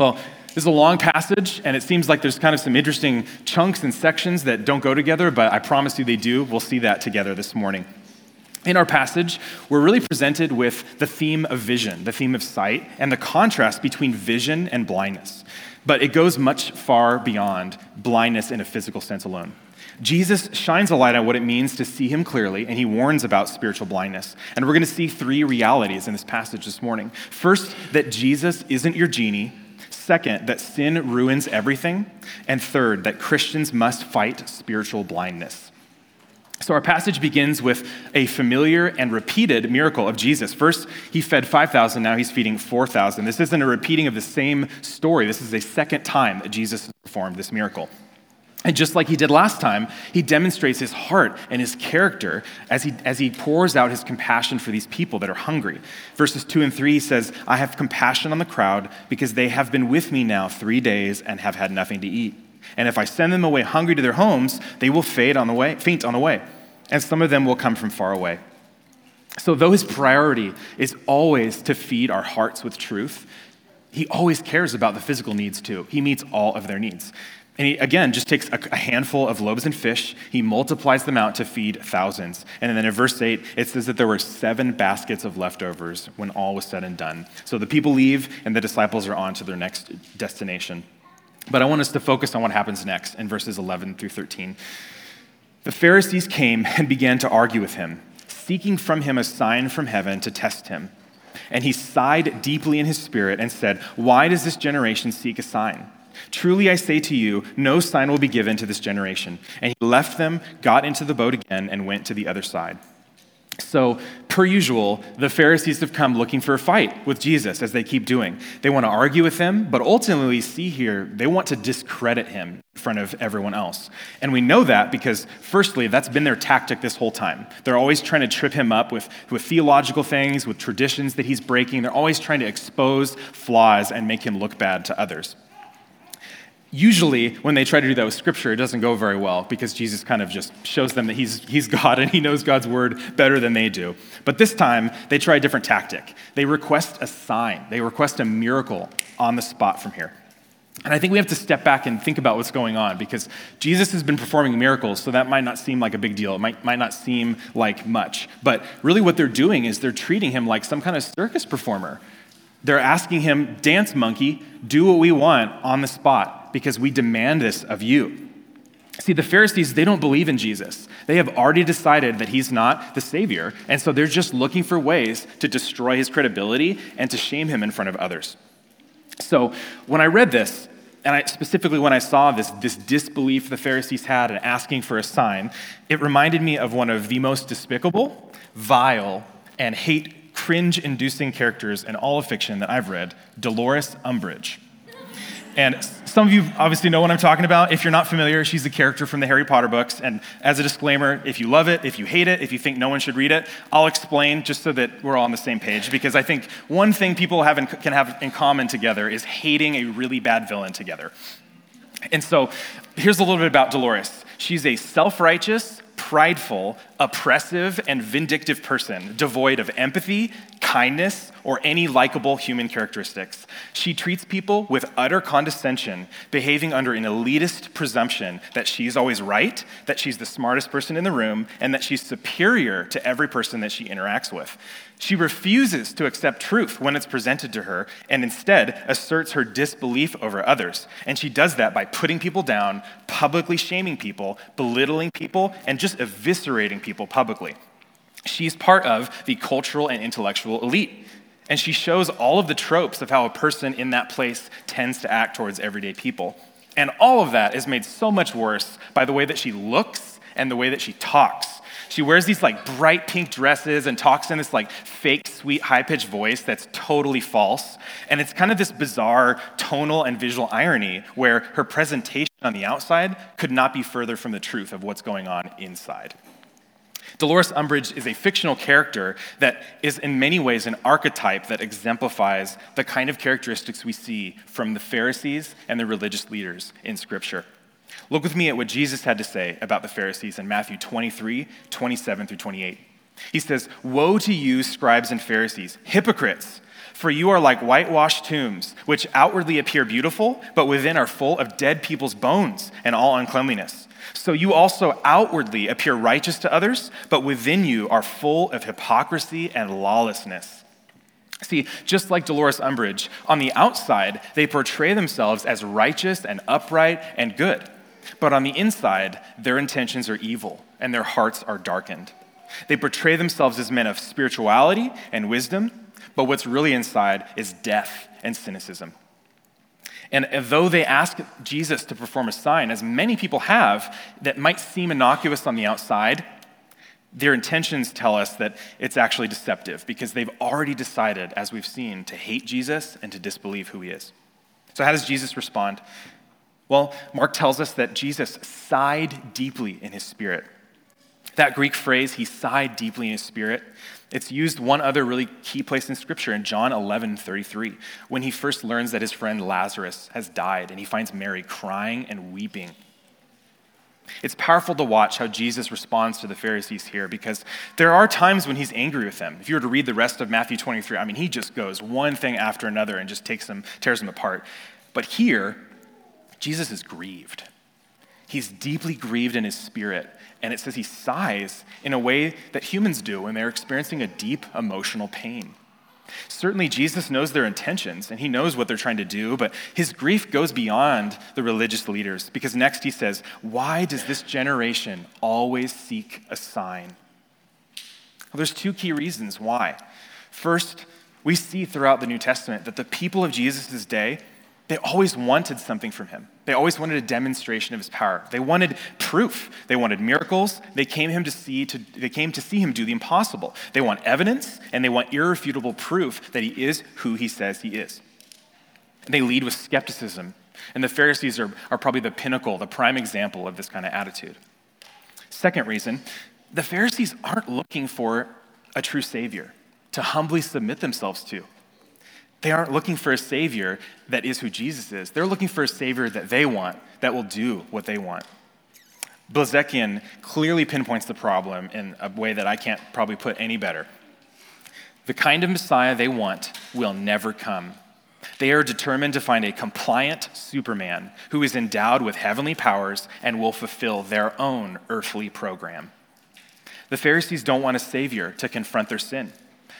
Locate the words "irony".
270.52-271.02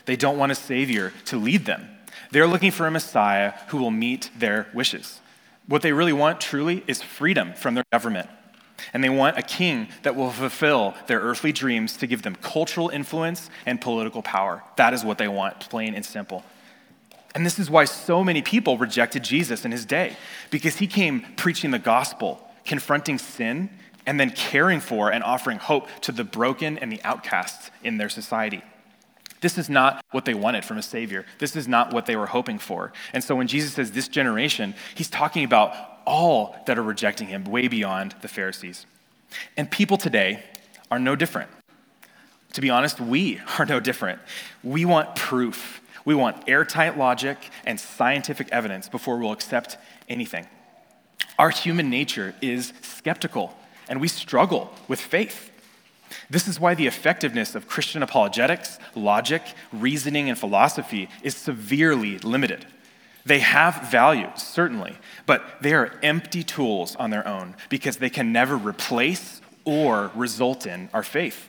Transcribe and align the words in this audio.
they 0.07 0.17
don't 0.17 0.39
want 0.39 0.53
a 0.53 0.57
Savior 0.57 1.13
to 1.27 1.37
lead 1.37 1.67
them. 1.67 1.89
They're 2.31 2.47
looking 2.47 2.71
for 2.71 2.87
a 2.87 2.91
Messiah 2.91 3.55
who 3.69 3.79
will 3.79 3.91
meet 3.91 4.31
their 4.39 4.69
wishes. 4.75 5.21
What 5.67 5.83
they 5.83 5.93
really 5.93 6.13
want, 6.13 6.41
truly, 6.41 6.83
is 6.87 7.03
freedom 7.03 7.55
from 7.55 7.75
their 7.75 7.85
government. 7.93 8.29
And 8.93 9.05
they 9.05 9.11
want 9.11 9.39
a 9.39 9.43
king 9.43 9.89
that 10.03 10.17
will 10.17 10.31
fulfill 10.31 10.95
their 11.07 11.21
earthly 11.21 11.53
dreams 11.53 11.97
to 11.99 12.07
give 12.07 12.23
them 12.23 12.35
cultural 12.35 12.89
influence 12.89 13.51
and 13.67 13.81
political 13.81 14.23
power. 14.23 14.63
That 14.77 14.95
is 14.95 15.05
what 15.05 15.19
they 15.19 15.29
want, 15.29 15.61
plain 15.61 15.95
and 15.95 16.05
simple. 16.05 16.45
And 17.35 17.47
this 17.47 17.59
is 17.59 17.71
why 17.71 17.85
so 17.85 18.25
many 18.25 18.43
people 18.43 18.79
rejected 18.79 19.23
Jesus 19.23 19.65
in 19.65 19.71
his 19.71 19.85
day, 19.85 20.17
because 20.51 20.79
he 20.79 20.87
came 20.87 21.25
preaching 21.37 21.71
the 21.71 21.79
gospel, 21.79 22.45
confronting 22.65 23.19
sin, 23.19 23.71
and 24.07 24.19
then 24.19 24.31
caring 24.31 24.81
for 24.81 25.13
and 25.13 25.23
offering 25.23 25.59
hope 25.59 25.87
to 26.01 26.11
the 26.11 26.25
broken 26.25 26.79
and 26.79 26.91
the 26.91 27.03
outcasts 27.05 27.71
in 27.85 27.99
their 27.99 28.09
society. 28.09 28.63
This 29.41 29.57
is 29.57 29.71
not 29.71 30.05
what 30.11 30.25
they 30.25 30.35
wanted 30.35 30.65
from 30.65 30.79
a 30.79 30.83
Savior. 30.83 31.25
This 31.39 31.57
is 31.57 31.67
not 31.67 31.93
what 31.93 32.07
they 32.07 32.17
were 32.17 32.27
hoping 32.27 32.59
for. 32.59 32.93
And 33.13 33.25
so 33.25 33.35
when 33.35 33.47
Jesus 33.47 33.73
says 33.75 33.93
this 33.93 34.09
generation, 34.09 34.75
he's 34.95 35.09
talking 35.09 35.45
about 35.45 35.75
all 36.07 36.57
that 36.67 36.79
are 36.79 36.83
rejecting 36.83 37.29
him, 37.29 37.45
way 37.45 37.69
beyond 37.69 38.15
the 38.21 38.29
Pharisees. 38.29 38.87
And 39.57 39.71
people 39.71 39.97
today 39.97 40.43
are 40.91 40.99
no 40.99 41.17
different. 41.17 41.51
To 42.55 42.61
be 42.61 42.71
honest, 42.71 43.01
we 43.01 43.41
are 43.59 43.67
no 43.67 43.81
different. 43.81 44.21
We 44.63 44.85
want 44.85 45.17
proof. 45.17 45.81
We 46.05 46.15
want 46.15 46.49
airtight 46.49 46.99
logic 46.99 47.39
and 47.65 47.79
scientific 47.79 48.49
evidence 48.51 48.89
before 48.89 49.19
we'll 49.19 49.33
accept 49.33 49.77
anything. 50.09 50.47
Our 51.39 51.51
human 51.51 51.89
nature 51.89 52.35
is 52.43 52.73
skeptical, 52.83 53.57
and 53.89 54.01
we 54.01 54.09
struggle 54.09 54.75
with 54.89 55.01
faith. 55.01 55.50
This 56.29 56.49
is 56.49 56.59
why 56.59 56.75
the 56.75 56.87
effectiveness 56.87 57.55
of 57.55 57.69
Christian 57.69 58.03
apologetics, 58.03 58.79
logic, 58.95 59.43
reasoning, 59.73 60.29
and 60.29 60.39
philosophy 60.39 61.09
is 61.23 61.37
severely 61.37 62.19
limited. 62.19 62.67
They 63.25 63.41
have 63.41 63.91
value, 63.91 64.31
certainly, 64.37 64.97
but 65.27 65.45
they 65.61 65.75
are 65.75 65.99
empty 66.03 66.43
tools 66.43 66.97
on 66.97 67.11
their 67.11 67.27
own 67.27 67.55
because 67.69 67.99
they 67.99 68.11
can 68.11 68.33
never 68.33 68.57
replace 68.57 69.41
or 69.65 70.11
result 70.15 70.67
in 70.67 70.89
our 70.93 71.03
faith. 71.03 71.49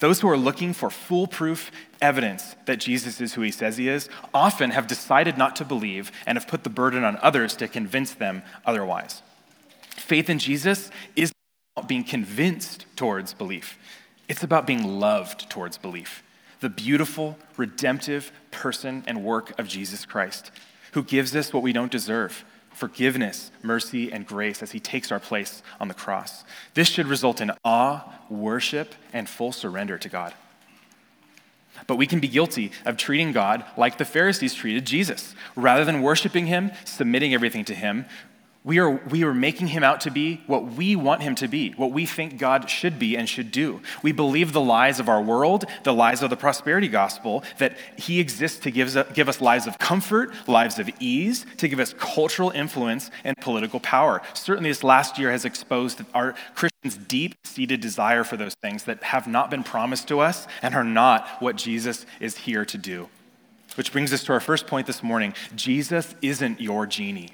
Those 0.00 0.20
who 0.20 0.28
are 0.28 0.36
looking 0.36 0.72
for 0.72 0.90
foolproof 0.90 1.70
evidence 2.00 2.56
that 2.66 2.80
Jesus 2.80 3.20
is 3.20 3.34
who 3.34 3.42
he 3.42 3.50
says 3.50 3.76
he 3.76 3.88
is 3.88 4.08
often 4.32 4.70
have 4.70 4.86
decided 4.86 5.38
not 5.38 5.56
to 5.56 5.64
believe 5.64 6.10
and 6.26 6.36
have 6.36 6.48
put 6.48 6.64
the 6.64 6.70
burden 6.70 7.04
on 7.04 7.18
others 7.22 7.54
to 7.56 7.68
convince 7.68 8.12
them 8.12 8.42
otherwise. 8.64 9.22
Faith 9.90 10.28
in 10.28 10.38
Jesus 10.38 10.90
is 11.16 11.32
being 11.82 12.04
convinced 12.04 12.86
towards 12.96 13.34
belief. 13.34 13.78
It's 14.28 14.42
about 14.42 14.66
being 14.66 15.00
loved 15.00 15.50
towards 15.50 15.76
belief. 15.76 16.22
The 16.60 16.68
beautiful, 16.68 17.36
redemptive 17.56 18.32
person 18.50 19.04
and 19.06 19.24
work 19.24 19.58
of 19.58 19.68
Jesus 19.68 20.06
Christ, 20.06 20.50
who 20.92 21.02
gives 21.02 21.34
us 21.34 21.52
what 21.52 21.62
we 21.62 21.72
don't 21.72 21.90
deserve 21.90 22.44
forgiveness, 22.72 23.52
mercy, 23.62 24.12
and 24.12 24.26
grace 24.26 24.60
as 24.60 24.72
he 24.72 24.80
takes 24.80 25.12
our 25.12 25.20
place 25.20 25.62
on 25.80 25.86
the 25.86 25.94
cross. 25.94 26.44
This 26.74 26.88
should 26.88 27.06
result 27.06 27.40
in 27.40 27.52
awe, 27.64 28.02
worship, 28.28 28.94
and 29.12 29.28
full 29.28 29.52
surrender 29.52 29.96
to 29.96 30.08
God. 30.08 30.34
But 31.86 31.96
we 31.96 32.06
can 32.06 32.20
be 32.20 32.28
guilty 32.28 32.72
of 32.84 32.96
treating 32.96 33.32
God 33.32 33.64
like 33.76 33.98
the 33.98 34.04
Pharisees 34.04 34.54
treated 34.54 34.86
Jesus. 34.86 35.34
Rather 35.56 35.84
than 35.84 36.02
worshiping 36.02 36.46
him, 36.46 36.72
submitting 36.84 37.34
everything 37.34 37.64
to 37.66 37.74
him, 37.74 38.06
we 38.64 38.78
are, 38.78 38.90
we 38.90 39.24
are 39.24 39.34
making 39.34 39.66
him 39.66 39.84
out 39.84 40.00
to 40.00 40.10
be 40.10 40.40
what 40.46 40.64
we 40.64 40.96
want 40.96 41.20
him 41.20 41.34
to 41.34 41.48
be, 41.48 41.72
what 41.72 41.92
we 41.92 42.06
think 42.06 42.38
God 42.38 42.70
should 42.70 42.98
be 42.98 43.14
and 43.14 43.28
should 43.28 43.50
do. 43.50 43.82
We 44.02 44.12
believe 44.12 44.54
the 44.54 44.60
lies 44.60 44.98
of 44.98 45.08
our 45.10 45.20
world, 45.20 45.66
the 45.82 45.92
lies 45.92 46.22
of 46.22 46.30
the 46.30 46.36
prosperity 46.36 46.88
gospel, 46.88 47.44
that 47.58 47.76
he 47.98 48.20
exists 48.20 48.58
to 48.60 48.70
give 48.70 48.96
us, 48.96 49.06
give 49.12 49.28
us 49.28 49.42
lives 49.42 49.66
of 49.66 49.78
comfort, 49.78 50.32
lives 50.48 50.78
of 50.78 50.88
ease, 50.98 51.44
to 51.58 51.68
give 51.68 51.78
us 51.78 51.94
cultural 51.98 52.50
influence 52.52 53.10
and 53.22 53.36
political 53.36 53.80
power. 53.80 54.22
Certainly, 54.32 54.70
this 54.70 54.82
last 54.82 55.18
year 55.18 55.30
has 55.30 55.44
exposed 55.44 56.00
our 56.14 56.34
Christians' 56.54 56.96
deep 56.96 57.34
seated 57.44 57.82
desire 57.82 58.24
for 58.24 58.38
those 58.38 58.54
things 58.54 58.84
that 58.84 59.02
have 59.02 59.26
not 59.26 59.50
been 59.50 59.62
promised 59.62 60.08
to 60.08 60.20
us 60.20 60.46
and 60.62 60.74
are 60.74 60.84
not 60.84 61.28
what 61.40 61.56
Jesus 61.56 62.06
is 62.18 62.38
here 62.38 62.64
to 62.64 62.78
do. 62.78 63.10
Which 63.74 63.92
brings 63.92 64.10
us 64.14 64.24
to 64.24 64.32
our 64.32 64.40
first 64.40 64.66
point 64.66 64.86
this 64.86 65.02
morning 65.02 65.34
Jesus 65.54 66.14
isn't 66.22 66.62
your 66.62 66.86
genie. 66.86 67.28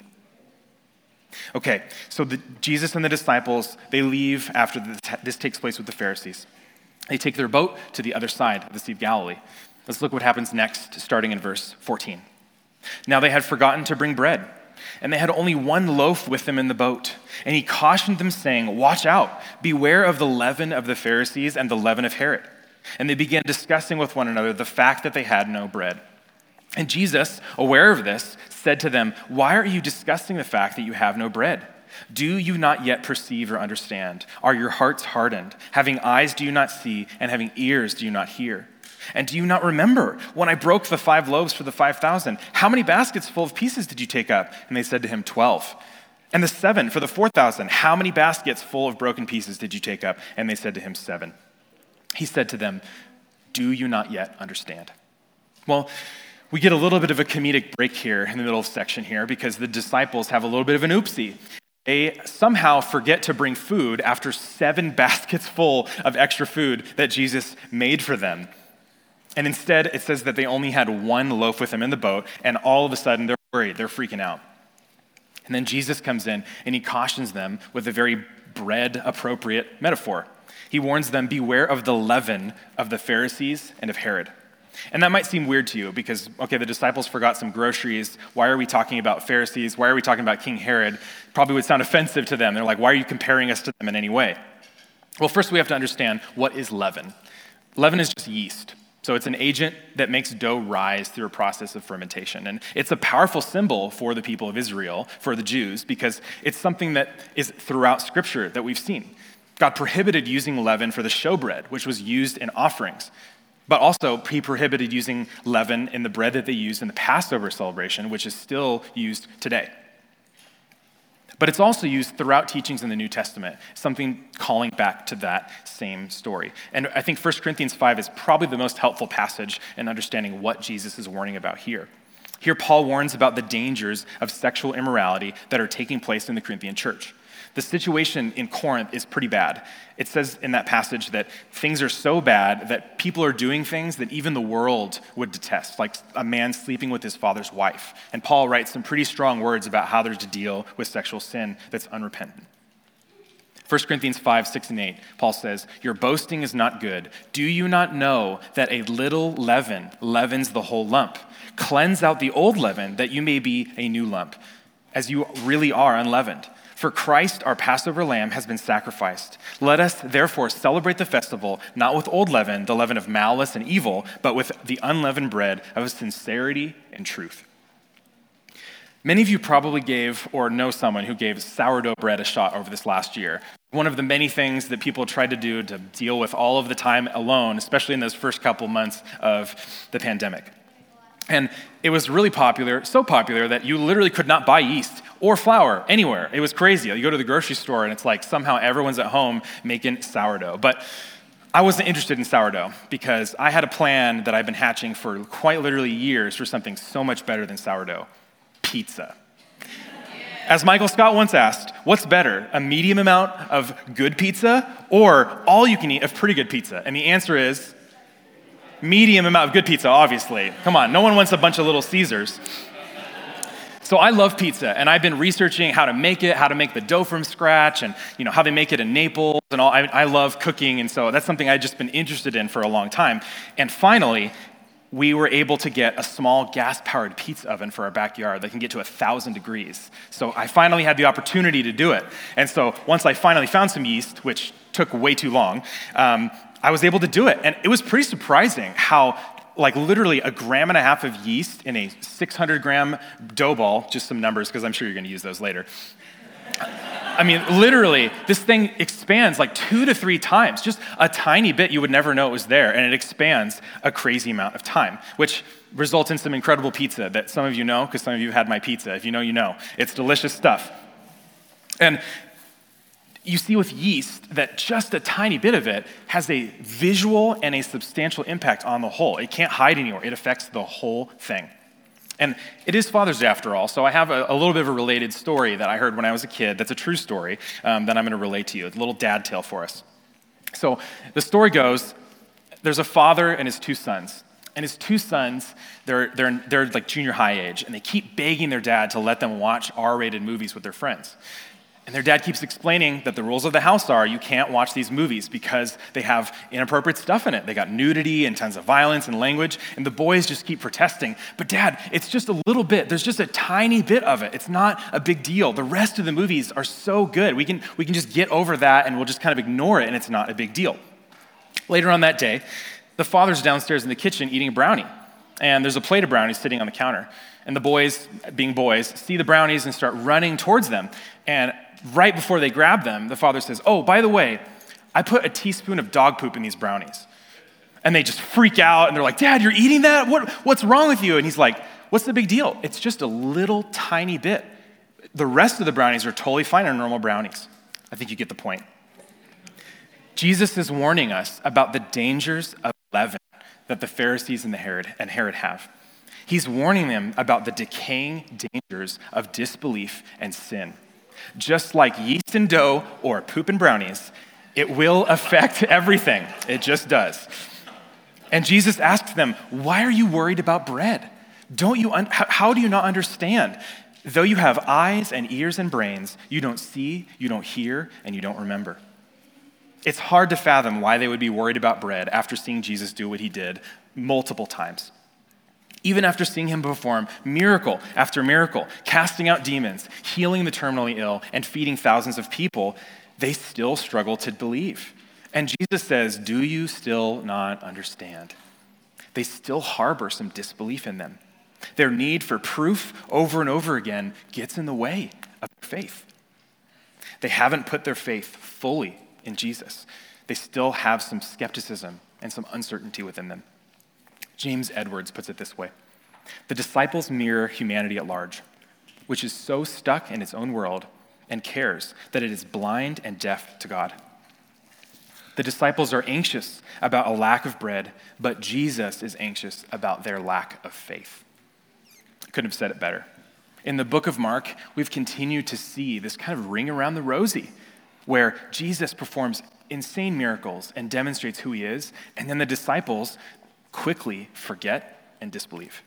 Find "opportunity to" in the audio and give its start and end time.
241.03-241.73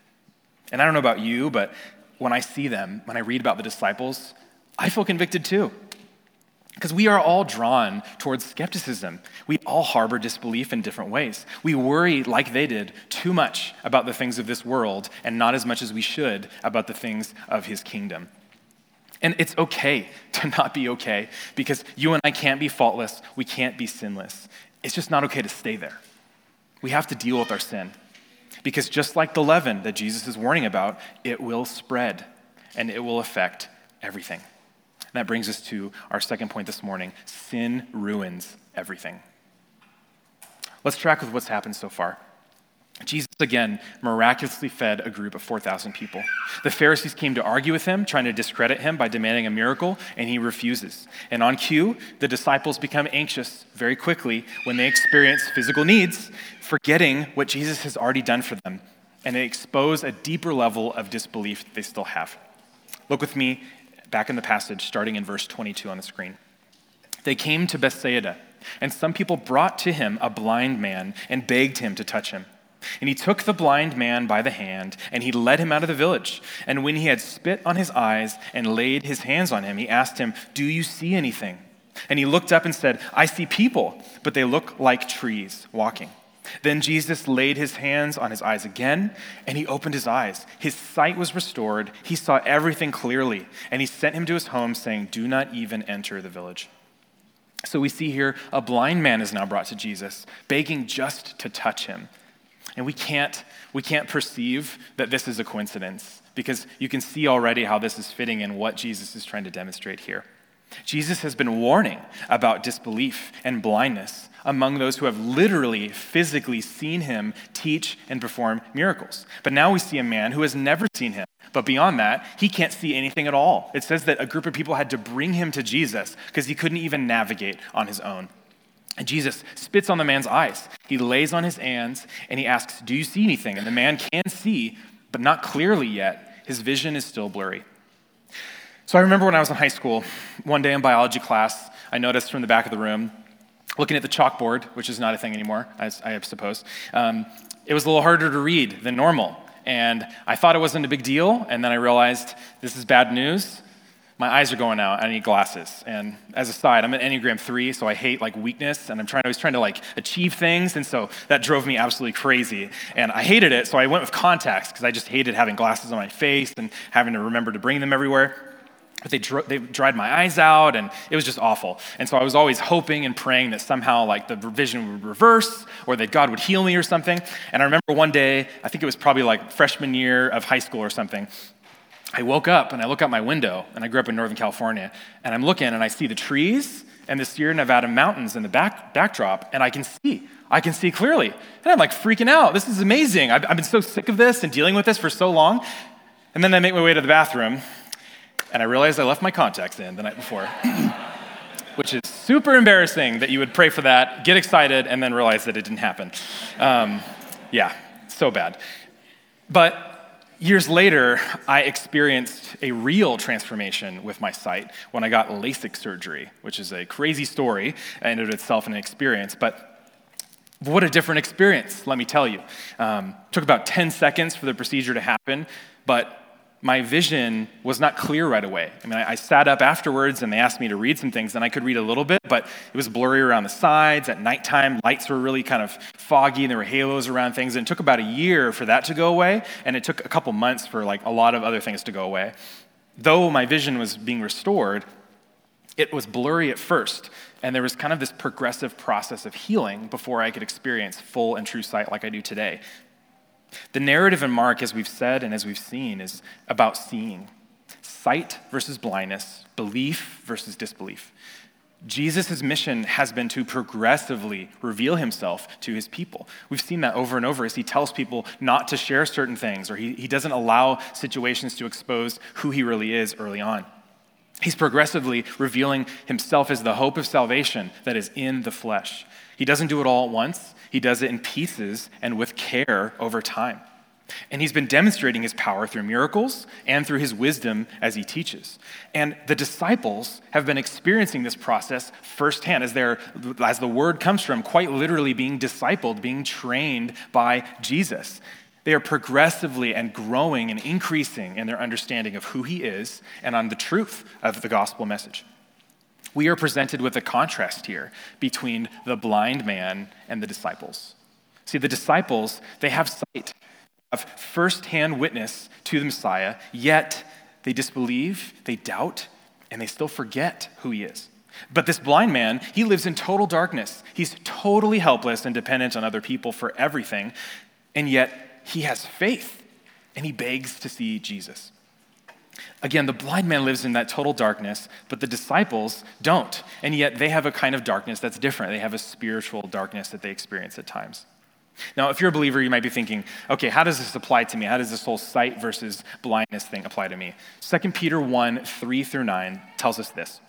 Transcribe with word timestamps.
And 0.72 0.80
I 0.80 0.84
don't 0.84 0.94
know 0.94 1.00
about 1.00 1.20
you, 1.20 1.50
but 1.50 1.72
when 2.18 2.32
I 2.32 2.40
see 2.40 2.68
them, 2.68 3.02
when 3.04 3.16
I 3.16 3.20
read 3.20 3.40
about 3.40 3.56
the 3.56 3.62
disciples, 3.62 4.34
I 4.78 4.88
feel 4.88 5.04
convicted 5.04 5.44
too. 5.44 5.70
Because 6.74 6.92
we 6.92 7.06
are 7.06 7.20
all 7.20 7.44
drawn 7.44 8.02
towards 8.18 8.44
skepticism. 8.44 9.20
We 9.46 9.58
all 9.64 9.84
harbor 9.84 10.18
disbelief 10.18 10.72
in 10.72 10.82
different 10.82 11.10
ways. 11.10 11.46
We 11.62 11.76
worry, 11.76 12.24
like 12.24 12.52
they 12.52 12.66
did, 12.66 12.92
too 13.08 13.32
much 13.32 13.74
about 13.84 14.06
the 14.06 14.14
things 14.14 14.40
of 14.40 14.48
this 14.48 14.64
world 14.64 15.08
and 15.22 15.38
not 15.38 15.54
as 15.54 15.64
much 15.64 15.82
as 15.82 15.92
we 15.92 16.00
should 16.00 16.48
about 16.64 16.88
the 16.88 16.94
things 16.94 17.32
of 17.48 17.66
his 17.66 17.82
kingdom. 17.82 18.28
And 19.22 19.36
it's 19.38 19.56
okay 19.56 20.08
to 20.32 20.48
not 20.48 20.74
be 20.74 20.88
okay 20.90 21.28
because 21.54 21.84
you 21.94 22.12
and 22.14 22.20
I 22.24 22.32
can't 22.32 22.58
be 22.58 22.68
faultless. 22.68 23.22
We 23.36 23.44
can't 23.44 23.78
be 23.78 23.86
sinless. 23.86 24.48
It's 24.82 24.94
just 24.94 25.10
not 25.10 25.22
okay 25.24 25.42
to 25.42 25.48
stay 25.48 25.76
there 25.76 26.00
we 26.84 26.90
have 26.90 27.06
to 27.06 27.14
deal 27.14 27.38
with 27.38 27.50
our 27.50 27.58
sin. 27.58 27.90
Because 28.62 28.90
just 28.90 29.16
like 29.16 29.32
the 29.32 29.42
leaven 29.42 29.84
that 29.84 29.96
Jesus 29.96 30.28
is 30.28 30.36
warning 30.36 30.66
about, 30.66 31.00
it 31.24 31.40
will 31.40 31.64
spread 31.64 32.26
and 32.76 32.90
it 32.90 32.98
will 32.98 33.20
affect 33.20 33.70
everything. 34.02 34.40
And 35.00 35.12
that 35.14 35.26
brings 35.26 35.48
us 35.48 35.62
to 35.68 35.92
our 36.10 36.20
second 36.20 36.50
point 36.50 36.66
this 36.66 36.82
morning 36.82 37.14
sin 37.24 37.86
ruins 37.94 38.58
everything. 38.74 39.20
Let's 40.84 40.98
track 40.98 41.22
with 41.22 41.32
what's 41.32 41.48
happened 41.48 41.74
so 41.74 41.88
far. 41.88 42.18
Jesus 43.06 43.28
again 43.40 43.80
miraculously 44.02 44.68
fed 44.68 45.00
a 45.00 45.10
group 45.10 45.34
of 45.34 45.42
4,000 45.42 45.92
people. 45.92 46.22
The 46.62 46.70
Pharisees 46.70 47.14
came 47.14 47.34
to 47.34 47.42
argue 47.42 47.72
with 47.72 47.84
him, 47.84 48.04
trying 48.04 48.24
to 48.24 48.32
discredit 48.32 48.80
him 48.80 48.96
by 48.96 49.08
demanding 49.08 49.46
a 49.46 49.50
miracle, 49.50 49.98
and 50.16 50.28
he 50.28 50.38
refuses. 50.38 51.06
And 51.30 51.42
on 51.42 51.56
cue, 51.56 51.96
the 52.20 52.28
disciples 52.28 52.78
become 52.78 53.08
anxious 53.12 53.64
very 53.74 53.96
quickly 53.96 54.44
when 54.64 54.76
they 54.76 54.86
experience 54.86 55.42
physical 55.54 55.84
needs, 55.84 56.30
forgetting 56.60 57.24
what 57.34 57.48
Jesus 57.48 57.82
has 57.82 57.96
already 57.96 58.22
done 58.22 58.42
for 58.42 58.56
them, 58.56 58.80
and 59.24 59.36
they 59.36 59.44
expose 59.44 60.04
a 60.04 60.12
deeper 60.12 60.52
level 60.52 60.92
of 60.94 61.10
disbelief 61.10 61.64
they 61.74 61.82
still 61.82 62.04
have. 62.04 62.36
Look 63.08 63.20
with 63.20 63.36
me 63.36 63.62
back 64.10 64.30
in 64.30 64.36
the 64.36 64.42
passage, 64.42 64.86
starting 64.86 65.16
in 65.16 65.24
verse 65.24 65.46
22 65.46 65.90
on 65.90 65.96
the 65.96 66.02
screen. 66.02 66.36
They 67.24 67.34
came 67.34 67.66
to 67.68 67.78
Bethsaida, 67.78 68.36
and 68.80 68.92
some 68.92 69.12
people 69.12 69.36
brought 69.36 69.78
to 69.78 69.92
him 69.92 70.18
a 70.20 70.30
blind 70.30 70.80
man 70.80 71.14
and 71.28 71.46
begged 71.46 71.78
him 71.78 71.94
to 71.96 72.04
touch 72.04 72.30
him. 72.30 72.46
And 73.00 73.08
he 73.08 73.14
took 73.14 73.42
the 73.42 73.52
blind 73.52 73.96
man 73.96 74.26
by 74.26 74.42
the 74.42 74.50
hand, 74.50 74.96
and 75.12 75.22
he 75.22 75.32
led 75.32 75.60
him 75.60 75.72
out 75.72 75.82
of 75.82 75.88
the 75.88 75.94
village. 75.94 76.42
And 76.66 76.84
when 76.84 76.96
he 76.96 77.06
had 77.06 77.20
spit 77.20 77.60
on 77.64 77.76
his 77.76 77.90
eyes 77.90 78.36
and 78.52 78.74
laid 78.74 79.04
his 79.04 79.20
hands 79.20 79.52
on 79.52 79.64
him, 79.64 79.76
he 79.76 79.88
asked 79.88 80.18
him, 80.18 80.34
Do 80.54 80.64
you 80.64 80.82
see 80.82 81.14
anything? 81.14 81.58
And 82.08 82.18
he 82.18 82.26
looked 82.26 82.52
up 82.52 82.64
and 82.64 82.74
said, 82.74 83.00
I 83.12 83.26
see 83.26 83.46
people, 83.46 84.02
but 84.22 84.34
they 84.34 84.44
look 84.44 84.78
like 84.78 85.08
trees 85.08 85.66
walking. 85.72 86.10
Then 86.62 86.80
Jesus 86.80 87.26
laid 87.26 87.56
his 87.56 87.76
hands 87.76 88.18
on 88.18 88.30
his 88.30 88.42
eyes 88.42 88.64
again, 88.64 89.14
and 89.46 89.56
he 89.56 89.66
opened 89.66 89.94
his 89.94 90.06
eyes. 90.06 90.46
His 90.58 90.74
sight 90.74 91.16
was 91.16 91.34
restored. 91.34 91.90
He 92.02 92.16
saw 92.16 92.40
everything 92.44 92.92
clearly, 92.92 93.46
and 93.70 93.80
he 93.80 93.86
sent 93.86 94.14
him 94.14 94.26
to 94.26 94.34
his 94.34 94.48
home, 94.48 94.74
saying, 94.74 95.08
Do 95.10 95.26
not 95.26 95.54
even 95.54 95.82
enter 95.84 96.20
the 96.20 96.28
village. 96.28 96.68
So 97.64 97.80
we 97.80 97.88
see 97.88 98.10
here 98.10 98.36
a 98.52 98.60
blind 98.60 99.02
man 99.02 99.22
is 99.22 99.32
now 99.32 99.46
brought 99.46 99.66
to 99.66 99.76
Jesus, 99.76 100.26
begging 100.48 100.86
just 100.86 101.38
to 101.38 101.48
touch 101.48 101.86
him. 101.86 102.08
And 102.76 102.84
we 102.84 102.92
can't, 102.92 103.44
we 103.72 103.82
can't 103.82 104.08
perceive 104.08 104.78
that 104.96 105.10
this 105.10 105.28
is 105.28 105.38
a 105.38 105.44
coincidence 105.44 106.22
because 106.34 106.66
you 106.78 106.88
can 106.88 107.00
see 107.00 107.28
already 107.28 107.64
how 107.64 107.78
this 107.78 107.98
is 107.98 108.10
fitting 108.10 108.40
in 108.40 108.56
what 108.56 108.76
Jesus 108.76 109.14
is 109.14 109.24
trying 109.24 109.44
to 109.44 109.50
demonstrate 109.50 110.00
here. 110.00 110.24
Jesus 110.84 111.20
has 111.20 111.34
been 111.34 111.60
warning 111.60 112.00
about 112.28 112.62
disbelief 112.62 113.30
and 113.44 113.62
blindness 113.62 114.28
among 114.44 114.78
those 114.78 114.96
who 114.96 115.06
have 115.06 115.18
literally, 115.18 115.88
physically 115.88 116.60
seen 116.60 117.02
him 117.02 117.32
teach 117.52 117.98
and 118.08 118.20
perform 118.20 118.60
miracles. 118.74 119.24
But 119.42 119.52
now 119.52 119.72
we 119.72 119.78
see 119.78 119.98
a 119.98 120.04
man 120.04 120.32
who 120.32 120.42
has 120.42 120.54
never 120.54 120.86
seen 120.94 121.12
him. 121.12 121.26
But 121.52 121.64
beyond 121.64 121.98
that, 122.00 122.26
he 122.38 122.48
can't 122.48 122.72
see 122.72 122.94
anything 122.94 123.26
at 123.28 123.34
all. 123.34 123.70
It 123.74 123.84
says 123.84 124.04
that 124.04 124.20
a 124.20 124.26
group 124.26 124.46
of 124.46 124.52
people 124.52 124.74
had 124.74 124.90
to 124.90 124.98
bring 124.98 125.34
him 125.34 125.52
to 125.52 125.62
Jesus 125.62 126.16
because 126.26 126.46
he 126.46 126.54
couldn't 126.54 126.78
even 126.78 127.06
navigate 127.06 127.56
on 127.72 127.86
his 127.86 128.00
own. 128.00 128.28
And 128.96 129.08
Jesus 129.08 129.42
spits 129.54 129.90
on 129.90 129.98
the 129.98 130.04
man's 130.04 130.26
eyes. 130.26 130.68
He 130.86 130.98
lays 130.98 131.32
on 131.32 131.42
his 131.44 131.56
hands 131.56 132.06
and 132.28 132.38
he 132.38 132.46
asks, 132.46 132.80
Do 132.80 132.94
you 132.94 133.04
see 133.04 133.24
anything? 133.24 133.58
And 133.58 133.66
the 133.66 133.72
man 133.72 133.96
can 133.96 134.28
see, 134.28 134.78
but 135.10 135.20
not 135.20 135.42
clearly 135.42 135.86
yet. 135.86 136.42
His 136.46 136.60
vision 136.60 136.94
is 136.94 137.04
still 137.04 137.28
blurry. 137.28 137.64
So 138.86 138.98
I 138.98 139.02
remember 139.02 139.24
when 139.26 139.34
I 139.34 139.40
was 139.40 139.50
in 139.50 139.56
high 139.56 139.68
school, 139.68 140.04
one 140.44 140.62
day 140.62 140.72
in 140.72 140.80
biology 140.80 141.18
class, 141.18 141.70
I 141.90 141.98
noticed 141.98 142.30
from 142.30 142.42
the 142.42 142.46
back 142.46 142.66
of 142.66 142.70
the 142.70 142.78
room, 142.78 143.10
looking 143.78 143.96
at 143.96 144.02
the 144.02 144.08
chalkboard, 144.08 144.64
which 144.74 144.90
is 144.90 145.00
not 145.00 145.14
a 145.14 145.18
thing 145.18 145.32
anymore, 145.32 145.66
I, 145.78 145.90
I 146.04 146.20
suppose, 146.20 146.64
um, 146.92 147.26
it 147.66 147.72
was 147.72 147.84
a 147.84 147.88
little 147.88 148.02
harder 148.02 148.30
to 148.30 148.38
read 148.38 148.82
than 148.82 148.94
normal. 148.94 149.36
And 149.64 150.06
I 150.26 150.36
thought 150.36 150.54
it 150.54 150.58
wasn't 150.58 150.84
a 150.84 150.88
big 150.88 151.02
deal, 151.02 151.46
and 151.48 151.64
then 151.64 151.72
I 151.72 151.76
realized 151.76 152.34
this 152.60 152.76
is 152.76 152.84
bad 152.84 153.12
news. 153.12 153.62
My 154.24 154.36
eyes 154.36 154.54
are 154.54 154.56
going 154.56 154.80
out. 154.80 155.02
I 155.02 155.08
need 155.08 155.22
glasses. 155.22 155.84
And 155.86 156.16
as 156.32 156.48
a 156.48 156.54
side, 156.54 156.82
I'm 156.82 156.94
an 156.94 157.02
Enneagram 157.02 157.38
3, 157.38 157.74
so 157.74 157.86
I 157.86 157.92
hate 157.92 158.22
like 158.22 158.34
weakness, 158.34 158.88
and 158.88 158.98
I'm 158.98 159.04
trying, 159.04 159.20
always 159.22 159.36
trying 159.36 159.52
to 159.52 159.60
like 159.60 159.82
achieve 159.98 160.32
things, 160.32 160.76
and 160.76 160.86
so 160.86 161.10
that 161.28 161.42
drove 161.42 161.66
me 161.66 161.76
absolutely 161.76 162.14
crazy. 162.14 162.70
And 162.96 163.12
I 163.12 163.22
hated 163.22 163.52
it, 163.52 163.68
so 163.68 163.76
I 163.76 163.86
went 163.86 164.00
with 164.02 164.12
contacts 164.12 164.72
because 164.72 164.82
I 164.82 164.92
just 164.92 165.08
hated 165.08 165.34
having 165.34 165.56
glasses 165.56 165.92
on 165.92 165.98
my 165.98 166.08
face 166.08 166.54
and 166.56 166.70
having 166.90 167.12
to 167.12 167.20
remember 167.20 167.52
to 167.52 167.58
bring 167.58 167.80
them 167.80 167.92
everywhere. 167.92 168.34
But 169.02 169.10
they, 169.10 169.18
they 169.18 169.58
dried 169.58 169.94
my 169.94 170.10
eyes 170.10 170.38
out, 170.38 170.74
and 170.74 170.90
it 171.10 171.16
was 171.16 171.26
just 171.26 171.38
awful. 171.38 171.78
And 171.98 172.08
so 172.08 172.16
I 172.16 172.24
was 172.24 172.34
always 172.34 172.58
hoping 172.58 173.04
and 173.04 173.14
praying 173.14 173.50
that 173.50 173.60
somehow, 173.60 174.06
like, 174.06 174.28
the 174.28 174.36
vision 174.36 174.90
would 174.90 175.04
reverse 175.04 175.66
or 175.86 175.96
that 175.96 176.12
God 176.12 176.30
would 176.30 176.40
heal 176.40 176.64
me 176.64 176.76
or 176.76 176.82
something. 176.82 177.20
And 177.52 177.60
I 177.60 177.66
remember 177.66 177.92
one 177.92 178.10
day, 178.10 178.48
I 178.62 178.70
think 178.70 178.82
it 178.82 178.86
was 178.86 178.96
probably 178.96 179.22
like 179.22 179.50
freshman 179.52 179.92
year 179.92 180.30
of 180.30 180.44
high 180.44 180.60
school 180.60 180.80
or 180.80 180.88
something, 180.88 181.28
I 182.16 182.22
woke 182.22 182.46
up 182.46 182.72
and 182.72 182.80
I 182.80 182.86
look 182.86 183.02
out 183.02 183.10
my 183.10 183.20
window, 183.20 183.66
and 183.74 183.84
I 183.84 183.88
grew 183.88 183.98
up 183.98 184.08
in 184.08 184.14
Northern 184.14 184.36
California, 184.36 184.92
and 185.24 185.34
I'm 185.34 185.44
looking 185.44 185.66
and 185.66 185.82
I 185.82 185.88
see 185.88 186.06
the 186.06 186.14
trees 186.14 186.84
and 187.08 187.18
the 187.18 187.24
Sierra 187.24 187.52
Nevada 187.52 187.88
mountains 187.88 188.36
in 188.36 188.44
the 188.44 188.48
back, 188.48 188.94
backdrop, 188.94 189.50
and 189.52 189.62
I 189.62 189.70
can 189.70 189.84
see. 189.84 190.28
I 190.48 190.60
can 190.60 190.72
see 190.72 190.92
clearly. 190.92 191.28
And 191.28 191.72
I'm 191.72 191.78
like 191.78 191.90
freaking 191.90 192.28
out. 192.28 192.54
This 192.54 192.68
is 192.68 192.80
amazing. 192.80 193.32
I've, 193.32 193.44
I've 193.48 193.56
been 193.56 193.64
so 193.64 193.80
sick 193.80 194.08
of 194.08 194.16
this 194.16 194.44
and 194.44 194.52
dealing 194.52 194.76
with 194.76 194.86
this 194.86 194.96
for 194.96 195.10
so 195.10 195.28
long. 195.30 195.64
And 196.34 196.42
then 196.42 196.54
I 196.54 196.60
make 196.60 196.72
my 196.72 196.82
way 196.82 196.94
to 196.94 197.00
the 197.00 197.08
bathroom, 197.08 197.60
and 198.52 198.62
I 198.62 198.66
realized 198.66 199.00
I 199.00 199.04
left 199.04 199.20
my 199.20 199.32
contacts 199.32 199.80
in 199.80 199.96
the 199.96 200.02
night 200.02 200.16
before, 200.16 200.46
which 201.74 201.94
is 201.94 202.00
super 202.04 202.54
embarrassing 202.54 203.18
that 203.18 203.30
you 203.30 203.40
would 203.40 203.52
pray 203.52 203.70
for 203.70 203.82
that, 203.82 204.24
get 204.24 204.36
excited, 204.36 204.86
and 204.86 205.02
then 205.02 205.12
realize 205.12 205.44
that 205.46 205.56
it 205.56 205.64
didn't 205.64 205.78
happen. 205.78 206.12
Um, 206.60 207.00
yeah, 207.50 207.74
so 208.08 208.30
bad. 208.30 208.58
But 209.50 209.93
years 210.38 210.68
later, 210.68 211.20
I 211.46 211.62
experienced 211.62 212.56
a 212.62 212.72
real 212.72 213.16
transformation 213.16 214.04
with 214.04 214.20
my 214.20 214.30
sight 214.30 214.70
when 214.90 215.04
I 215.04 215.08
got 215.08 215.28
LASIK 215.28 215.76
surgery, 215.76 216.30
which 216.42 216.58
is 216.58 216.72
a 216.72 216.84
crazy 216.84 217.24
story 217.24 217.74
in 218.02 218.18
of 218.18 218.30
itself 218.30 218.66
an 218.66 218.74
experience. 218.74 219.34
But 219.34 219.74
what 220.60 220.84
a 220.84 220.88
different 220.88 221.18
experience, 221.18 221.86
let 221.86 221.98
me 221.98 222.04
tell 222.04 222.26
you. 222.26 222.40
Um, 222.78 223.14
took 223.32 223.44
about 223.44 223.66
10 223.66 223.90
seconds 223.90 224.34
for 224.34 224.46
the 224.46 224.54
procedure 224.54 224.94
to 224.94 225.00
happen, 225.00 225.46
but 225.86 226.23
my 226.64 226.80
vision 226.80 227.46
was 227.62 227.78
not 227.78 227.94
clear 227.94 228.26
right 228.26 228.42
away. 228.42 228.72
I 228.82 228.86
mean, 228.86 228.98
I, 228.98 229.10
I, 229.10 229.14
sat 229.16 229.48
up 229.48 229.60
afterwards 229.60 230.22
and 230.22 230.32
they 230.32 230.38
asked 230.38 230.60
me 230.60 230.68
to 230.68 230.76
read 230.76 230.98
some 230.98 231.10
things, 231.10 231.34
and 231.34 231.44
I 231.44 231.50
could 231.50 231.62
read 231.62 231.76
a 231.76 231.82
little 231.82 232.06
bit, 232.06 232.20
but 232.26 232.46
it 232.46 232.76
was 232.76 232.88
blurry 232.88 233.20
around 233.20 233.42
the 233.42 233.50
sides. 233.50 234.08
At 234.08 234.18
nighttime, 234.18 234.80
lights 234.82 235.10
were 235.10 235.18
really 235.18 235.42
kind 235.42 235.62
of 235.62 235.72
foggy 235.92 236.44
and 236.44 236.50
there 236.50 236.56
were 236.56 236.64
halos 236.64 237.06
around 237.06 237.34
things. 237.34 237.54
And 237.54 237.66
it 237.66 237.68
took 237.68 237.80
about 237.80 237.98
a 237.98 238.02
year 238.02 238.50
for 238.50 238.64
that 238.64 238.86
to 238.86 238.94
go 238.94 239.08
away, 239.08 239.42
and 239.66 239.76
it 239.76 239.84
took 239.84 240.02
a 240.06 240.08
couple 240.08 240.32
months 240.32 240.66
for 240.66 240.86
like 240.86 241.04
a 241.04 241.10
lot 241.10 241.34
of 241.34 241.44
other 241.44 241.60
things 241.60 241.82
to 241.82 241.92
go 241.92 242.02
away. 242.02 242.32
Though 242.96 243.28
my 243.28 243.44
vision 243.44 243.78
was 243.78 243.98
being 243.98 244.22
restored, 244.22 244.86
it 245.76 245.92
was 245.92 246.06
blurry 246.06 246.50
at 246.50 246.58
first, 246.58 247.10
and 247.42 247.54
there 247.54 247.62
was 247.62 247.76
kind 247.76 247.92
of 247.92 248.00
this 248.00 248.12
progressive 248.12 248.78
process 248.78 249.26
of 249.26 249.34
healing 249.34 249.88
before 249.88 250.22
I 250.22 250.30
could 250.30 250.42
experience 250.42 250.98
full 250.98 251.36
and 251.36 251.46
true 251.46 251.62
sight 251.62 251.90
like 251.90 252.04
I 252.04 252.08
do 252.08 252.22
today. 252.22 252.60
The 253.72 253.80
narrative 253.80 254.22
in 254.22 254.30
Mark, 254.30 254.62
as 254.62 254.74
we've 254.74 254.88
said 254.88 255.22
and 255.22 255.34
as 255.34 255.44
we've 255.44 255.58
seen, 255.58 256.00
is 256.00 256.22
about 256.48 256.76
seeing 256.76 257.28
sight 257.82 258.38
versus 258.50 258.78
blindness, 258.78 259.44
belief 259.56 260.22
versus 260.24 260.56
disbelief. 260.56 261.12
Jesus' 261.86 262.42
mission 262.42 262.84
has 262.84 263.12
been 263.12 263.28
to 263.30 263.44
progressively 263.44 264.50
reveal 264.62 264.96
himself 264.96 265.60
to 265.60 265.74
his 265.74 265.88
people. 265.88 266.26
We've 266.48 266.60
seen 266.60 266.80
that 266.80 266.94
over 266.94 267.16
and 267.16 267.26
over 267.26 267.44
as 267.44 267.54
he 267.54 267.62
tells 267.62 267.92
people 267.92 268.24
not 268.40 268.68
to 268.68 268.76
share 268.76 269.04
certain 269.04 269.36
things, 269.36 269.70
or 269.70 269.76
he, 269.76 269.94
he 269.94 270.08
doesn't 270.08 270.32
allow 270.32 270.78
situations 270.94 271.56
to 271.56 271.66
expose 271.66 272.20
who 272.34 272.50
he 272.50 272.62
really 272.62 272.94
is 272.94 273.14
early 273.18 273.40
on. 273.40 273.66
He's 274.40 274.54
progressively 274.54 275.24
revealing 275.38 275.86
himself 276.06 276.50
as 276.50 276.62
the 276.62 276.74
hope 276.74 276.96
of 276.96 277.06
salvation 277.06 277.70
that 277.84 277.96
is 277.96 278.10
in 278.14 278.42
the 278.42 278.50
flesh. 278.50 279.06
He 279.36 279.44
doesn't 279.44 279.68
do 279.68 279.80
it 279.80 279.86
all 279.86 280.06
at 280.06 280.10
once, 280.10 280.54
he 280.70 280.80
does 280.80 281.02
it 281.02 281.10
in 281.10 281.18
pieces 281.18 281.90
and 282.02 282.18
with 282.18 282.36
care 282.36 282.94
over 282.98 283.22
time. 283.22 283.60
And 284.30 284.42
he's 284.42 284.52
been 284.52 284.66
demonstrating 284.66 285.22
his 285.22 285.32
power 285.34 285.66
through 285.66 285.84
miracles 285.84 286.46
and 286.66 286.86
through 286.86 286.98
his 286.98 287.14
wisdom 287.14 287.66
as 287.80 287.94
he 287.94 288.04
teaches. 288.04 288.58
And 288.94 289.16
the 289.26 289.34
disciples 289.34 290.20
have 290.32 290.44
been 290.44 290.58
experiencing 290.58 291.22
this 291.22 291.36
process 291.36 291.90
firsthand 292.02 292.62
as, 292.64 292.74
they're, 292.74 292.98
as 293.42 293.60
the 293.60 293.68
word 293.68 294.00
comes 294.00 294.22
from, 294.22 294.42
quite 294.42 294.70
literally 294.70 295.14
being 295.14 295.38
discipled, 295.38 296.02
being 296.02 296.22
trained 296.22 296.92
by 297.12 297.44
Jesus. 297.62 298.20
They 298.64 298.74
are 298.74 298.80
progressively 298.80 299.74
and 299.74 299.92
growing 299.92 300.50
and 300.50 300.60
increasing 300.64 301.36
in 301.38 301.46
their 301.46 301.60
understanding 301.60 302.14
of 302.14 302.24
who 302.24 302.42
he 302.42 302.62
is 302.62 303.02
and 303.22 303.34
on 303.34 303.48
the 303.48 303.56
truth 303.56 304.04
of 304.22 304.42
the 304.42 304.48
gospel 304.48 304.86
message 304.86 305.24
we 306.14 306.28
are 306.28 306.36
presented 306.36 306.80
with 306.80 306.96
a 306.96 307.00
contrast 307.00 307.66
here 307.66 307.92
between 308.20 308.68
the 308.86 308.96
blind 308.96 309.44
man 309.44 309.88
and 310.08 310.22
the 310.22 310.26
disciples. 310.26 310.94
See, 311.44 311.58
the 311.58 311.68
disciples, 311.68 312.40
they 312.60 312.70
have 312.70 312.88
sight, 312.88 313.34
have 313.92 314.02
firsthand 314.02 314.98
witness 314.98 315.48
to 315.64 315.78
the 315.78 315.84
Messiah, 315.84 316.36
yet 316.52 317.04
they 317.42 317.52
disbelieve, 317.52 318.32
they 318.44 318.56
doubt, 318.56 319.08
and 319.50 319.60
they 319.60 319.66
still 319.66 319.88
forget 319.88 320.48
who 320.58 320.70
he 320.70 320.84
is. 320.84 321.08
But 321.52 321.66
this 321.66 321.78
blind 321.78 322.12
man, 322.12 322.40
he 322.54 322.64
lives 322.64 322.86
in 322.86 322.94
total 322.94 323.26
darkness. 323.26 323.82
He's 323.92 324.16
totally 324.24 324.78
helpless 324.78 325.24
and 325.24 325.34
dependent 325.34 325.76
on 325.76 325.84
other 325.84 326.00
people 326.00 326.32
for 326.32 326.54
everything, 326.56 327.12
and 327.74 327.88
yet 327.88 328.42
he 328.44 328.62
has 328.62 328.86
faith 328.86 329.42
and 329.96 330.04
he 330.04 330.12
begs 330.12 330.58
to 330.60 330.68
see 330.68 330.98
Jesus. 330.98 331.52
Again, 332.62 332.86
the 332.86 332.92
blind 332.92 333.28
man 333.28 333.44
lives 333.44 333.64
in 333.64 333.72
that 333.72 333.88
total 333.88 334.12
darkness, 334.12 334.68
but 334.88 335.00
the 335.00 335.06
disciples 335.06 335.84
don't. 336.02 336.42
And 336.62 336.74
yet 336.74 336.98
they 336.98 337.08
have 337.10 337.26
a 337.26 337.32
kind 337.32 337.54
of 337.54 337.64
darkness 337.64 338.00
that's 338.00 338.18
different. 338.18 338.52
They 338.52 338.58
have 338.58 338.74
a 338.74 338.78
spiritual 338.78 339.42
darkness 339.42 339.88
that 339.88 340.02
they 340.02 340.10
experience 340.10 340.58
at 340.58 340.66
times. 340.66 341.06
Now, 341.76 341.90
if 341.90 342.00
you're 342.00 342.08
a 342.08 342.12
believer, 342.12 342.42
you 342.42 342.50
might 342.50 342.62
be 342.62 342.68
thinking, 342.68 343.04
okay, 343.30 343.48
how 343.48 343.62
does 343.62 343.78
this 343.78 343.94
apply 343.94 344.24
to 344.24 344.36
me? 344.36 344.46
How 344.46 344.58
does 344.58 344.70
this 344.70 344.84
whole 344.84 344.98
sight 344.98 345.40
versus 345.40 345.84
blindness 346.02 346.44
thing 346.44 346.64
apply 346.64 346.88
to 346.88 346.96
me? 346.96 347.14
2 347.40 347.70
Peter 347.70 348.00
1 348.00 348.44
3 348.44 348.84
through 348.84 349.04
9 349.04 349.42
tells 349.56 349.78
us 349.78 349.90
this 349.90 350.20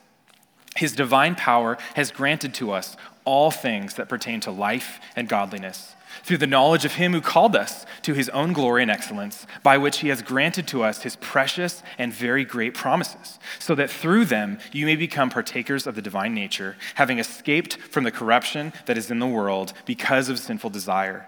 His 0.76 0.94
divine 0.94 1.36
power 1.36 1.78
has 1.96 2.12
granted 2.12 2.54
to 2.56 2.72
us 2.72 2.96
all 3.24 3.50
things 3.50 3.96
that 3.96 4.08
pertain 4.08 4.40
to 4.42 4.52
life 4.52 5.00
and 5.16 5.28
godliness 5.28 5.96
through 6.24 6.38
the 6.38 6.48
knowledge 6.48 6.86
of 6.86 6.96
him 6.96 7.14
who 7.14 7.22
called 7.22 7.56
us 7.56 7.86
to 8.04 8.14
his 8.14 8.30
own 8.30 8.54
glory 8.54 8.82
and 8.82 8.92
excellence, 8.92 9.46
by 9.64 9.78
which 9.78 10.00
he 10.00 10.10
has 10.10 10.22
granted 10.22 10.68
to 10.68 10.84
us 10.84 11.04
his 11.04 11.16
precious 11.18 11.84
and 11.98 12.14
very 12.14 12.46
great 12.46 12.74
promises, 12.74 13.40
so 13.60 13.76
that 13.76 13.90
through 13.90 14.26
them 14.26 14.60
you 14.72 14.86
may 14.86 14.96
become 14.96 15.30
partakers 15.30 15.88
of 15.88 15.96
the 15.96 16.02
divine 16.02 16.34
nature, 16.34 16.76
having 16.96 17.20
escaped 17.20 17.78
from 17.78 18.04
the 18.04 18.12
corruption 18.12 18.74
that 18.86 18.98
is 18.98 19.12
in 19.12 19.20
the 19.20 19.28
world 19.28 19.74
because 19.86 20.30
of 20.30 20.40
sinful 20.40 20.70
desire. 20.70 21.28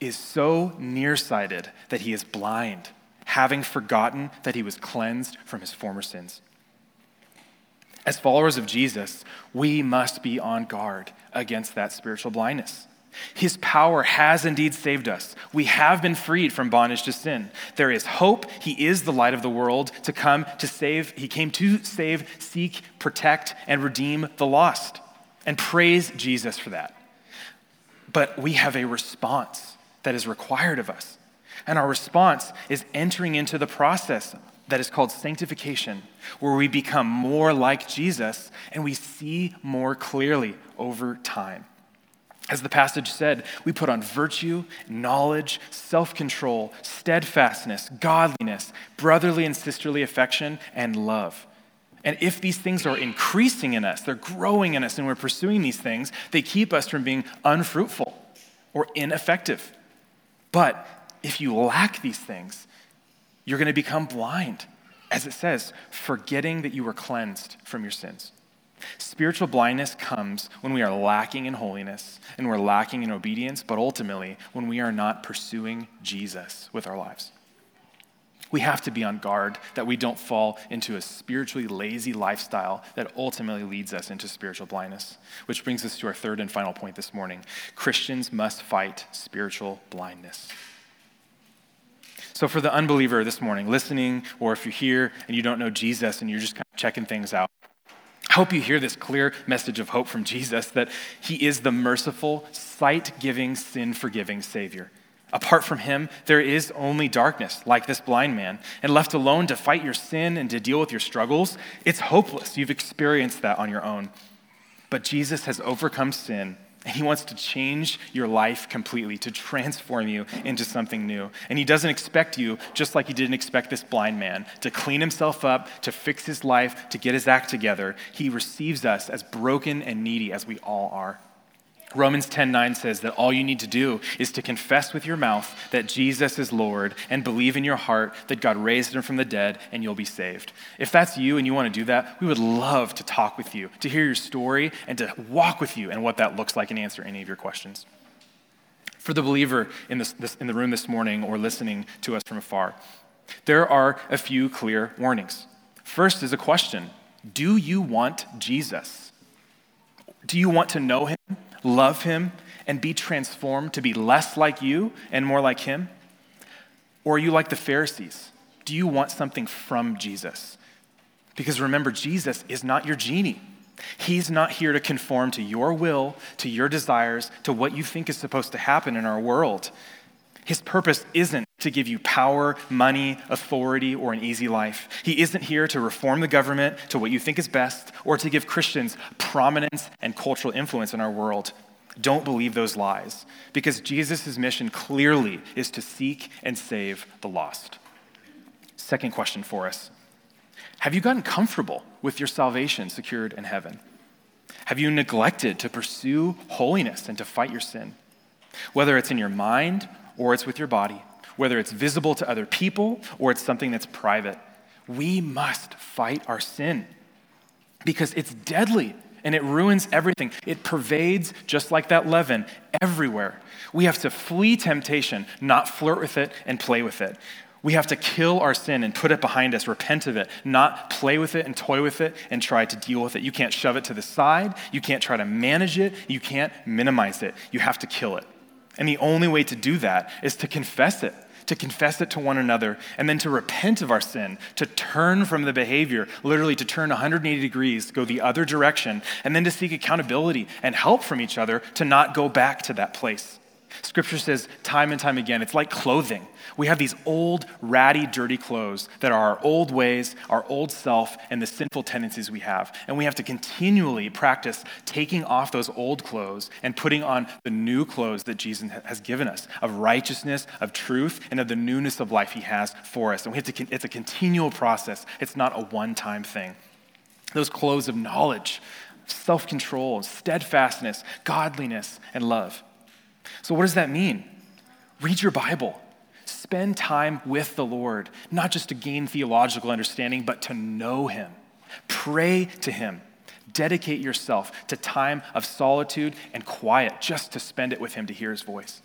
is 0.00 0.16
so 0.16 0.72
nearsighted 0.78 1.70
that 1.90 2.00
he 2.00 2.12
is 2.12 2.24
blind, 2.24 2.90
having 3.26 3.62
forgotten 3.62 4.30
that 4.42 4.54
he 4.54 4.62
was 4.62 4.76
cleansed 4.76 5.36
from 5.44 5.60
his 5.60 5.72
former 5.72 6.02
sins. 6.02 6.40
As 8.06 8.18
followers 8.18 8.56
of 8.56 8.66
Jesus, 8.66 9.24
we 9.52 9.82
must 9.82 10.22
be 10.22 10.40
on 10.40 10.64
guard 10.64 11.12
against 11.34 11.74
that 11.74 11.92
spiritual 11.92 12.30
blindness. 12.30 12.86
His 13.34 13.56
power 13.58 14.04
has 14.04 14.44
indeed 14.44 14.72
saved 14.72 15.08
us. 15.08 15.34
We 15.52 15.64
have 15.64 16.00
been 16.00 16.14
freed 16.14 16.52
from 16.52 16.70
bondage 16.70 17.02
to 17.02 17.12
sin. 17.12 17.50
There 17.76 17.90
is 17.90 18.06
hope. 18.06 18.50
He 18.62 18.86
is 18.86 19.02
the 19.02 19.12
light 19.12 19.34
of 19.34 19.42
the 19.42 19.50
world 19.50 19.88
to 20.04 20.12
come 20.12 20.46
to 20.58 20.66
save. 20.66 21.10
He 21.16 21.28
came 21.28 21.50
to 21.52 21.82
save, 21.84 22.28
seek, 22.38 22.82
protect, 22.98 23.54
and 23.66 23.82
redeem 23.82 24.28
the 24.36 24.46
lost. 24.46 25.00
And 25.44 25.58
praise 25.58 26.10
Jesus 26.16 26.58
for 26.58 26.70
that. 26.70 26.94
But 28.12 28.38
we 28.38 28.54
have 28.54 28.76
a 28.76 28.84
response 28.84 29.69
that 30.02 30.14
is 30.14 30.26
required 30.26 30.78
of 30.78 30.90
us. 30.90 31.18
And 31.66 31.78
our 31.78 31.88
response 31.88 32.52
is 32.68 32.84
entering 32.94 33.34
into 33.34 33.58
the 33.58 33.66
process 33.66 34.34
that 34.68 34.80
is 34.80 34.88
called 34.88 35.10
sanctification, 35.10 36.02
where 36.38 36.54
we 36.54 36.68
become 36.68 37.06
more 37.06 37.52
like 37.52 37.88
Jesus 37.88 38.50
and 38.72 38.84
we 38.84 38.94
see 38.94 39.54
more 39.62 39.94
clearly 39.94 40.54
over 40.78 41.18
time. 41.22 41.64
As 42.48 42.62
the 42.62 42.68
passage 42.68 43.10
said, 43.10 43.44
we 43.64 43.72
put 43.72 43.88
on 43.88 44.02
virtue, 44.02 44.64
knowledge, 44.88 45.60
self 45.70 46.14
control, 46.14 46.72
steadfastness, 46.82 47.90
godliness, 48.00 48.72
brotherly 48.96 49.44
and 49.44 49.56
sisterly 49.56 50.02
affection, 50.02 50.58
and 50.74 50.96
love. 50.96 51.46
And 52.02 52.16
if 52.20 52.40
these 52.40 52.58
things 52.58 52.86
are 52.86 52.96
increasing 52.96 53.74
in 53.74 53.84
us, 53.84 54.00
they're 54.00 54.14
growing 54.14 54.74
in 54.74 54.82
us, 54.82 54.98
and 54.98 55.06
we're 55.06 55.14
pursuing 55.14 55.62
these 55.62 55.78
things, 55.78 56.10
they 56.30 56.42
keep 56.42 56.72
us 56.72 56.88
from 56.88 57.04
being 57.04 57.24
unfruitful 57.44 58.16
or 58.72 58.88
ineffective. 58.94 59.70
But 60.52 60.86
if 61.22 61.40
you 61.40 61.54
lack 61.54 62.02
these 62.02 62.18
things, 62.18 62.66
you're 63.44 63.58
going 63.58 63.66
to 63.66 63.72
become 63.72 64.06
blind, 64.06 64.66
as 65.10 65.26
it 65.26 65.32
says, 65.32 65.72
forgetting 65.90 66.62
that 66.62 66.74
you 66.74 66.84
were 66.84 66.94
cleansed 66.94 67.56
from 67.64 67.82
your 67.82 67.90
sins. 67.90 68.32
Spiritual 68.98 69.46
blindness 69.46 69.94
comes 69.94 70.48
when 70.62 70.72
we 70.72 70.82
are 70.82 70.94
lacking 70.94 71.46
in 71.46 71.54
holiness 71.54 72.18
and 72.38 72.48
we're 72.48 72.58
lacking 72.58 73.02
in 73.02 73.10
obedience, 73.10 73.62
but 73.62 73.78
ultimately 73.78 74.36
when 74.52 74.68
we 74.68 74.80
are 74.80 74.92
not 74.92 75.22
pursuing 75.22 75.86
Jesus 76.02 76.70
with 76.72 76.86
our 76.86 76.96
lives. 76.96 77.32
We 78.50 78.60
have 78.60 78.82
to 78.82 78.90
be 78.90 79.04
on 79.04 79.18
guard 79.18 79.58
that 79.74 79.86
we 79.86 79.96
don't 79.96 80.18
fall 80.18 80.58
into 80.70 80.96
a 80.96 81.00
spiritually 81.00 81.68
lazy 81.68 82.12
lifestyle 82.12 82.82
that 82.96 83.12
ultimately 83.16 83.62
leads 83.62 83.94
us 83.94 84.10
into 84.10 84.26
spiritual 84.26 84.66
blindness. 84.66 85.18
Which 85.46 85.62
brings 85.62 85.84
us 85.84 85.98
to 85.98 86.08
our 86.08 86.14
third 86.14 86.40
and 86.40 86.50
final 86.50 86.72
point 86.72 86.96
this 86.96 87.14
morning 87.14 87.44
Christians 87.76 88.32
must 88.32 88.62
fight 88.62 89.06
spiritual 89.12 89.80
blindness. 89.90 90.48
So, 92.32 92.48
for 92.48 92.60
the 92.60 92.72
unbeliever 92.72 93.22
this 93.22 93.40
morning, 93.40 93.68
listening, 93.68 94.24
or 94.38 94.52
if 94.52 94.64
you're 94.64 94.72
here 94.72 95.12
and 95.28 95.36
you 95.36 95.42
don't 95.42 95.58
know 95.58 95.70
Jesus 95.70 96.22
and 96.22 96.30
you're 96.30 96.40
just 96.40 96.54
kind 96.54 96.64
of 96.72 96.78
checking 96.78 97.04
things 97.04 97.34
out, 97.34 97.50
I 98.30 98.32
hope 98.34 98.52
you 98.52 98.60
hear 98.60 98.80
this 98.80 98.96
clear 98.96 99.34
message 99.46 99.78
of 99.78 99.90
hope 99.90 100.06
from 100.06 100.24
Jesus 100.24 100.68
that 100.68 100.88
he 101.20 101.44
is 101.46 101.60
the 101.60 101.72
merciful, 101.72 102.46
sight 102.52 103.12
giving, 103.20 103.56
sin 103.56 103.92
forgiving 103.92 104.40
Savior. 104.40 104.90
Apart 105.32 105.64
from 105.64 105.78
him, 105.78 106.08
there 106.26 106.40
is 106.40 106.72
only 106.76 107.08
darkness, 107.08 107.62
like 107.66 107.86
this 107.86 108.00
blind 108.00 108.36
man. 108.36 108.58
And 108.82 108.92
left 108.92 109.14
alone 109.14 109.46
to 109.48 109.56
fight 109.56 109.84
your 109.84 109.94
sin 109.94 110.36
and 110.36 110.50
to 110.50 110.60
deal 110.60 110.80
with 110.80 110.90
your 110.90 111.00
struggles, 111.00 111.56
it's 111.84 112.00
hopeless. 112.00 112.56
You've 112.56 112.70
experienced 112.70 113.42
that 113.42 113.58
on 113.58 113.70
your 113.70 113.84
own. 113.84 114.10
But 114.90 115.04
Jesus 115.04 115.44
has 115.44 115.60
overcome 115.60 116.10
sin, 116.10 116.56
and 116.84 116.96
he 116.96 117.02
wants 117.02 117.24
to 117.26 117.34
change 117.34 118.00
your 118.12 118.26
life 118.26 118.68
completely, 118.68 119.18
to 119.18 119.30
transform 119.30 120.08
you 120.08 120.26
into 120.44 120.64
something 120.64 121.06
new. 121.06 121.30
And 121.48 121.58
he 121.58 121.64
doesn't 121.64 121.90
expect 121.90 122.38
you, 122.38 122.58
just 122.74 122.94
like 122.94 123.06
he 123.06 123.12
didn't 123.12 123.34
expect 123.34 123.70
this 123.70 123.84
blind 123.84 124.18
man, 124.18 124.46
to 124.62 124.70
clean 124.70 125.00
himself 125.00 125.44
up, 125.44 125.68
to 125.82 125.92
fix 125.92 126.26
his 126.26 126.42
life, 126.42 126.88
to 126.88 126.98
get 126.98 127.14
his 127.14 127.28
act 127.28 127.50
together. 127.50 127.94
He 128.12 128.28
receives 128.28 128.84
us 128.84 129.08
as 129.08 129.22
broken 129.22 129.82
and 129.82 130.02
needy 130.02 130.32
as 130.32 130.46
we 130.46 130.58
all 130.58 130.90
are. 130.92 131.20
Romans 131.94 132.26
10:9 132.26 132.76
says 132.76 133.00
that 133.00 133.14
all 133.14 133.32
you 133.32 133.42
need 133.42 133.58
to 133.60 133.66
do 133.66 134.00
is 134.18 134.30
to 134.32 134.42
confess 134.42 134.92
with 134.92 135.04
your 135.04 135.16
mouth 135.16 135.52
that 135.72 135.88
Jesus 135.88 136.38
is 136.38 136.52
Lord 136.52 136.94
and 137.08 137.24
believe 137.24 137.56
in 137.56 137.64
your 137.64 137.76
heart 137.76 138.14
that 138.28 138.40
God 138.40 138.56
raised 138.56 138.94
him 138.94 139.02
from 139.02 139.16
the 139.16 139.24
dead 139.24 139.58
and 139.72 139.82
you'll 139.82 139.96
be 139.96 140.04
saved. 140.04 140.52
If 140.78 140.92
that's 140.92 141.18
you 141.18 141.36
and 141.36 141.46
you 141.46 141.52
want 141.52 141.72
to 141.72 141.80
do 141.80 141.84
that, 141.86 142.20
we 142.20 142.28
would 142.28 142.38
love 142.38 142.94
to 142.94 143.02
talk 143.02 143.36
with 143.36 143.56
you, 143.56 143.70
to 143.80 143.88
hear 143.88 144.04
your 144.04 144.14
story 144.14 144.70
and 144.86 144.98
to 144.98 145.12
walk 145.28 145.60
with 145.60 145.76
you 145.76 145.90
and 145.90 146.04
what 146.04 146.16
that 146.18 146.36
looks 146.36 146.56
like 146.56 146.70
and 146.70 146.78
answer 146.78 147.02
any 147.02 147.22
of 147.22 147.28
your 147.28 147.36
questions. 147.36 147.86
For 148.98 149.12
the 149.12 149.22
believer 149.22 149.68
in, 149.88 149.98
this, 149.98 150.12
this, 150.12 150.36
in 150.36 150.46
the 150.46 150.54
room 150.54 150.70
this 150.70 150.88
morning 150.88 151.24
or 151.24 151.38
listening 151.38 151.86
to 152.02 152.14
us 152.14 152.22
from 152.24 152.36
afar, 152.36 152.74
there 153.46 153.68
are 153.68 154.00
a 154.10 154.18
few 154.18 154.48
clear 154.48 154.92
warnings. 154.96 155.46
First 155.82 156.22
is 156.22 156.32
a 156.32 156.36
question 156.36 156.90
Do 157.34 157.56
you 157.56 157.80
want 157.80 158.26
Jesus? 158.38 159.10
Do 160.24 160.38
you 160.38 160.48
want 160.48 160.68
to 160.70 160.80
know 160.80 161.06
him? 161.06 161.16
Love 161.62 162.02
him, 162.02 162.32
and 162.66 162.80
be 162.80 162.94
transformed 162.94 163.72
to 163.74 163.80
be 163.80 163.92
less 163.92 164.36
like 164.36 164.62
you 164.62 164.92
and 165.10 165.26
more 165.26 165.40
like 165.40 165.60
him? 165.60 165.88
Or 167.04 167.16
are 167.16 167.18
you 167.18 167.30
like 167.30 167.48
the 167.48 167.56
Pharisees? 167.56 168.30
Do 168.64 168.74
you 168.74 168.86
want 168.86 169.10
something 169.10 169.46
from 169.46 169.98
Jesus? 169.98 170.56
Because 171.36 171.60
remember, 171.60 171.90
Jesus 171.90 172.44
is 172.48 172.62
not 172.62 172.86
your 172.86 172.96
genie. 172.96 173.40
He's 173.98 174.30
not 174.30 174.52
here 174.52 174.72
to 174.72 174.80
conform 174.80 175.30
to 175.32 175.42
your 175.42 175.72
will, 175.72 176.14
to 176.36 176.48
your 176.48 176.68
desires, 176.68 177.30
to 177.44 177.52
what 177.52 177.76
you 177.76 177.82
think 177.82 178.08
is 178.10 178.16
supposed 178.16 178.52
to 178.52 178.58
happen 178.58 178.96
in 178.96 179.06
our 179.06 179.18
world. 179.18 179.70
His 180.44 180.60
purpose 180.62 181.04
isn't 181.14 181.46
to 181.60 181.70
give 181.70 181.86
you 181.86 181.98
power, 181.98 182.56
money, 182.68 183.18
authority, 183.28 183.94
or 183.94 184.12
an 184.12 184.22
easy 184.22 184.48
life. 184.48 184.88
He 185.02 185.20
isn't 185.20 185.42
here 185.42 185.68
to 185.68 185.80
reform 185.80 186.20
the 186.20 186.28
government 186.28 186.78
to 186.90 186.98
what 186.98 187.10
you 187.10 187.18
think 187.18 187.38
is 187.38 187.48
best 187.48 187.92
or 188.04 188.16
to 188.16 188.30
give 188.30 188.46
Christians 188.46 188.96
prominence 189.18 189.90
and 190.00 190.16
cultural 190.16 190.52
influence 190.52 190.94
in 190.94 191.00
our 191.00 191.10
world. 191.10 191.52
Don't 192.00 192.24
believe 192.24 192.54
those 192.54 192.76
lies 192.76 193.26
because 193.52 193.80
Jesus' 193.80 194.38
mission 194.38 194.70
clearly 194.70 195.40
is 195.54 195.70
to 195.72 195.82
seek 195.82 196.30
and 196.42 196.56
save 196.56 197.06
the 197.20 197.28
lost. 197.28 197.78
Second 198.76 199.12
question 199.12 199.42
for 199.42 199.66
us 199.66 199.90
Have 200.80 200.94
you 200.94 201.00
gotten 201.00 201.22
comfortable 201.22 201.84
with 202.00 202.18
your 202.18 202.26
salvation 202.26 202.88
secured 202.88 203.32
in 203.34 203.44
heaven? 203.44 203.80
Have 204.66 204.78
you 204.78 204.90
neglected 204.90 205.58
to 205.60 205.68
pursue 205.68 206.36
holiness 206.48 207.08
and 207.08 207.18
to 207.18 207.24
fight 207.24 207.50
your 207.50 207.60
sin? 207.60 207.94
Whether 208.72 208.96
it's 208.96 209.10
in 209.10 209.18
your 209.18 209.28
mind 209.28 209.88
or 210.20 210.34
it's 210.34 210.44
with 210.44 210.58
your 210.58 210.68
body, 210.68 211.02
whether 211.38 211.58
it's 211.58 211.72
visible 211.72 212.14
to 212.14 212.28
other 212.28 212.44
people 212.44 213.00
or 213.18 213.30
it's 213.30 213.40
something 213.40 213.70
that's 213.70 213.86
private. 213.86 214.38
We 214.86 215.22
must 215.22 215.74
fight 215.74 216.22
our 216.28 216.40
sin 216.40 216.86
because 217.86 218.12
it's 218.12 218.34
deadly 218.34 218.94
and 219.24 219.34
it 219.34 219.42
ruins 219.42 219.88
everything. 219.92 220.30
It 220.44 220.62
pervades, 220.62 221.32
just 221.46 221.72
like 221.72 221.88
that 221.88 222.06
leaven, 222.06 222.44
everywhere. 222.82 223.40
We 223.72 223.86
have 223.86 223.98
to 224.00 224.10
flee 224.10 224.58
temptation, 224.58 225.24
not 225.40 225.68
flirt 225.68 226.00
with 226.00 226.18
it 226.18 226.32
and 226.44 226.60
play 226.60 226.82
with 226.82 227.00
it. 227.00 227.16
We 227.62 227.72
have 227.72 227.86
to 227.86 227.96
kill 227.96 228.40
our 228.40 228.52
sin 228.52 228.84
and 228.84 228.94
put 228.94 229.10
it 229.12 229.22
behind 229.22 229.54
us, 229.54 229.66
repent 229.66 230.06
of 230.06 230.18
it, 230.18 230.28
not 230.44 230.90
play 230.90 231.16
with 231.16 231.34
it 231.34 231.46
and 231.46 231.56
toy 231.56 231.82
with 231.82 232.02
it 232.02 232.14
and 232.30 232.42
try 232.42 232.66
to 232.66 232.76
deal 232.76 233.02
with 233.02 233.16
it. 233.16 233.22
You 233.22 233.32
can't 233.32 233.54
shove 233.54 233.76
it 233.76 233.84
to 233.84 233.94
the 233.94 234.02
side. 234.02 234.54
You 234.70 234.82
can't 234.82 235.02
try 235.02 235.16
to 235.16 235.24
manage 235.24 235.78
it. 235.78 235.94
You 236.08 236.20
can't 236.20 236.52
minimize 236.66 237.22
it. 237.22 237.34
You 237.52 237.60
have 237.60 237.78
to 237.78 237.86
kill 237.86 238.18
it. 238.18 238.26
And 238.80 238.88
the 238.88 238.98
only 238.98 239.28
way 239.28 239.44
to 239.44 239.54
do 239.54 239.78
that 239.78 240.10
is 240.24 240.34
to 240.36 240.48
confess 240.48 241.04
it 241.04 241.14
to 241.46 241.56
confess 241.56 242.00
it 242.00 242.10
to 242.10 242.20
one 242.20 242.38
another, 242.38 242.78
and 242.96 243.08
then 243.08 243.18
to 243.18 243.28
repent 243.28 243.82
of 243.82 243.90
our 243.90 244.00
sin, 244.00 244.38
to 244.54 244.64
turn 244.66 245.24
from 245.24 245.42
the 245.42 245.52
behavior, 245.52 246.06
literally 246.22 246.54
to 246.54 246.64
turn 246.64 246.90
180 246.90 247.40
degrees, 247.40 247.90
go 247.90 248.04
the 248.04 248.20
other 248.20 248.44
direction, 248.44 249.02
and 249.24 249.34
then 249.34 249.42
to 249.42 249.50
seek 249.50 249.72
accountability 249.72 250.46
and 250.62 250.76
help 250.76 251.02
from 251.02 251.20
each 251.20 251.38
other 251.38 251.60
to 251.74 251.84
not 251.84 252.14
go 252.14 252.28
back 252.28 252.62
to 252.62 252.72
that 252.74 252.94
place. 252.94 253.39
Scripture 253.82 254.18
says 254.18 254.48
time 254.62 254.92
and 254.92 255.00
time 255.00 255.18
again, 255.18 255.42
it's 255.42 255.54
like 255.54 255.70
clothing. 255.70 256.26
We 256.56 256.66
have 256.66 256.78
these 256.78 256.94
old, 257.06 257.46
ratty, 257.60 258.06
dirty 258.06 258.36
clothes 258.36 258.88
that 259.00 259.12
are 259.12 259.36
our 259.36 259.40
old 259.42 259.70
ways, 259.70 260.16
our 260.28 260.44
old 260.48 260.72
self, 260.72 261.16
and 261.30 261.40
the 261.40 261.46
sinful 261.46 261.84
tendencies 261.84 262.30
we 262.30 262.40
have. 262.40 262.76
And 262.86 262.96
we 262.96 263.04
have 263.04 263.14
to 263.16 263.22
continually 263.22 264.10
practice 264.10 264.64
taking 264.84 265.24
off 265.24 265.52
those 265.52 265.68
old 265.70 266.04
clothes 266.04 266.50
and 266.62 266.76
putting 266.76 267.02
on 267.02 267.26
the 267.44 267.50
new 267.50 267.84
clothes 267.84 268.24
that 268.24 268.36
Jesus 268.36 268.70
has 268.84 269.00
given 269.00 269.28
us 269.28 269.48
of 269.62 269.74
righteousness, 269.76 270.46
of 270.60 270.72
truth, 270.72 271.20
and 271.30 271.40
of 271.40 271.48
the 271.48 271.56
newness 271.56 272.00
of 272.00 272.12
life 272.12 272.32
he 272.32 272.40
has 272.40 272.74
for 272.84 273.12
us. 273.12 273.24
And 273.24 273.32
we 273.32 273.36
have 273.36 273.52
to, 273.52 273.66
it's 273.70 273.84
a 273.84 273.88
continual 273.88 274.50
process, 274.50 275.06
it's 275.20 275.36
not 275.36 275.58
a 275.58 275.62
one 275.64 275.94
time 275.94 276.24
thing. 276.24 276.56
Those 277.32 277.48
clothes 277.48 277.88
of 277.88 277.94
knowledge, 277.94 278.60
self 279.06 279.46
control, 279.46 280.02
steadfastness, 280.02 281.04
godliness, 281.24 282.00
and 282.14 282.28
love. 282.28 282.62
So, 283.42 283.54
what 283.54 283.62
does 283.62 283.74
that 283.74 283.90
mean? 283.90 284.24
Read 285.00 285.22
your 285.22 285.32
Bible. 285.32 285.80
Spend 286.24 286.76
time 286.76 287.20
with 287.24 287.56
the 287.56 287.64
Lord, 287.64 288.08
not 288.30 288.50
just 288.50 288.68
to 288.68 288.74
gain 288.74 289.06
theological 289.06 289.70
understanding, 289.70 290.22
but 290.22 290.42
to 290.42 290.54
know 290.54 291.06
Him. 291.06 291.30
Pray 291.88 292.46
to 292.62 292.70
Him. 292.70 293.00
Dedicate 293.52 294.00
yourself 294.00 294.52
to 294.68 294.76
time 294.76 295.22
of 295.34 295.44
solitude 295.44 296.14
and 296.32 296.44
quiet 296.44 297.00
just 297.00 297.32
to 297.32 297.40
spend 297.40 297.72
it 297.72 297.80
with 297.80 297.94
Him 297.94 298.06
to 298.06 298.12
hear 298.12 298.30
His 298.30 298.42
voice. 298.42 298.80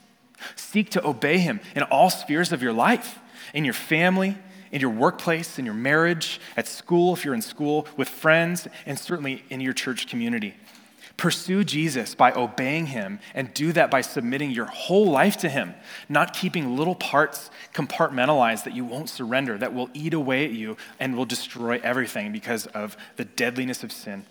Seek 0.56 0.90
to 0.92 1.08
obey 1.08 1.38
Him 1.38 1.60
in 1.76 1.84
all 1.84 2.10
spheres 2.10 2.52
of 2.52 2.62
your 2.62 2.74
life, 2.74 3.20
in 3.54 3.64
your 3.64 3.74
family, 3.74 4.38
in 4.72 4.82
your 4.82 4.90
workplace, 4.90 5.60
in 5.60 5.66
your 5.66 5.74
marriage, 5.74 6.40
at 6.58 6.68
school, 6.68 7.14
if 7.14 7.24
you're 7.24 7.34
in 7.34 7.42
school, 7.42 7.88
with 7.96 8.10
friends, 8.10 8.68
and 8.86 9.00
certainly 9.00 9.44
in 9.50 9.62
your 9.62 9.74
church 9.74 10.08
community. 10.08 10.56
Pursue 11.18 11.64
Jesus 11.64 12.14
by 12.14 12.34
obeying 12.34 12.88
him 12.88 13.20
and 13.34 13.54
do 13.54 13.72
that 13.72 13.90
by 13.90 14.02
submitting 14.02 14.52
your 14.52 14.66
whole 14.66 15.06
life 15.10 15.38
to 15.38 15.50
him, 15.50 15.74
not 16.10 16.34
keeping 16.34 16.76
little 16.76 16.96
parts 16.96 17.50
compartmentalized 17.74 18.66
that 18.66 18.76
you 18.76 18.84
won't 18.84 19.10
surrender, 19.10 19.58
that 19.58 19.74
will 19.74 19.90
eat 19.94 20.14
away 20.14 20.46
at 20.46 20.52
you 20.52 20.76
and 21.00 21.16
will 21.16 21.26
destroy 21.26 21.80
everything 21.84 22.32
because 22.32 22.66
of 22.68 22.98
the 23.16 23.26
deadliness 23.26 23.84
of 23.84 23.92
sin. 23.92 24.26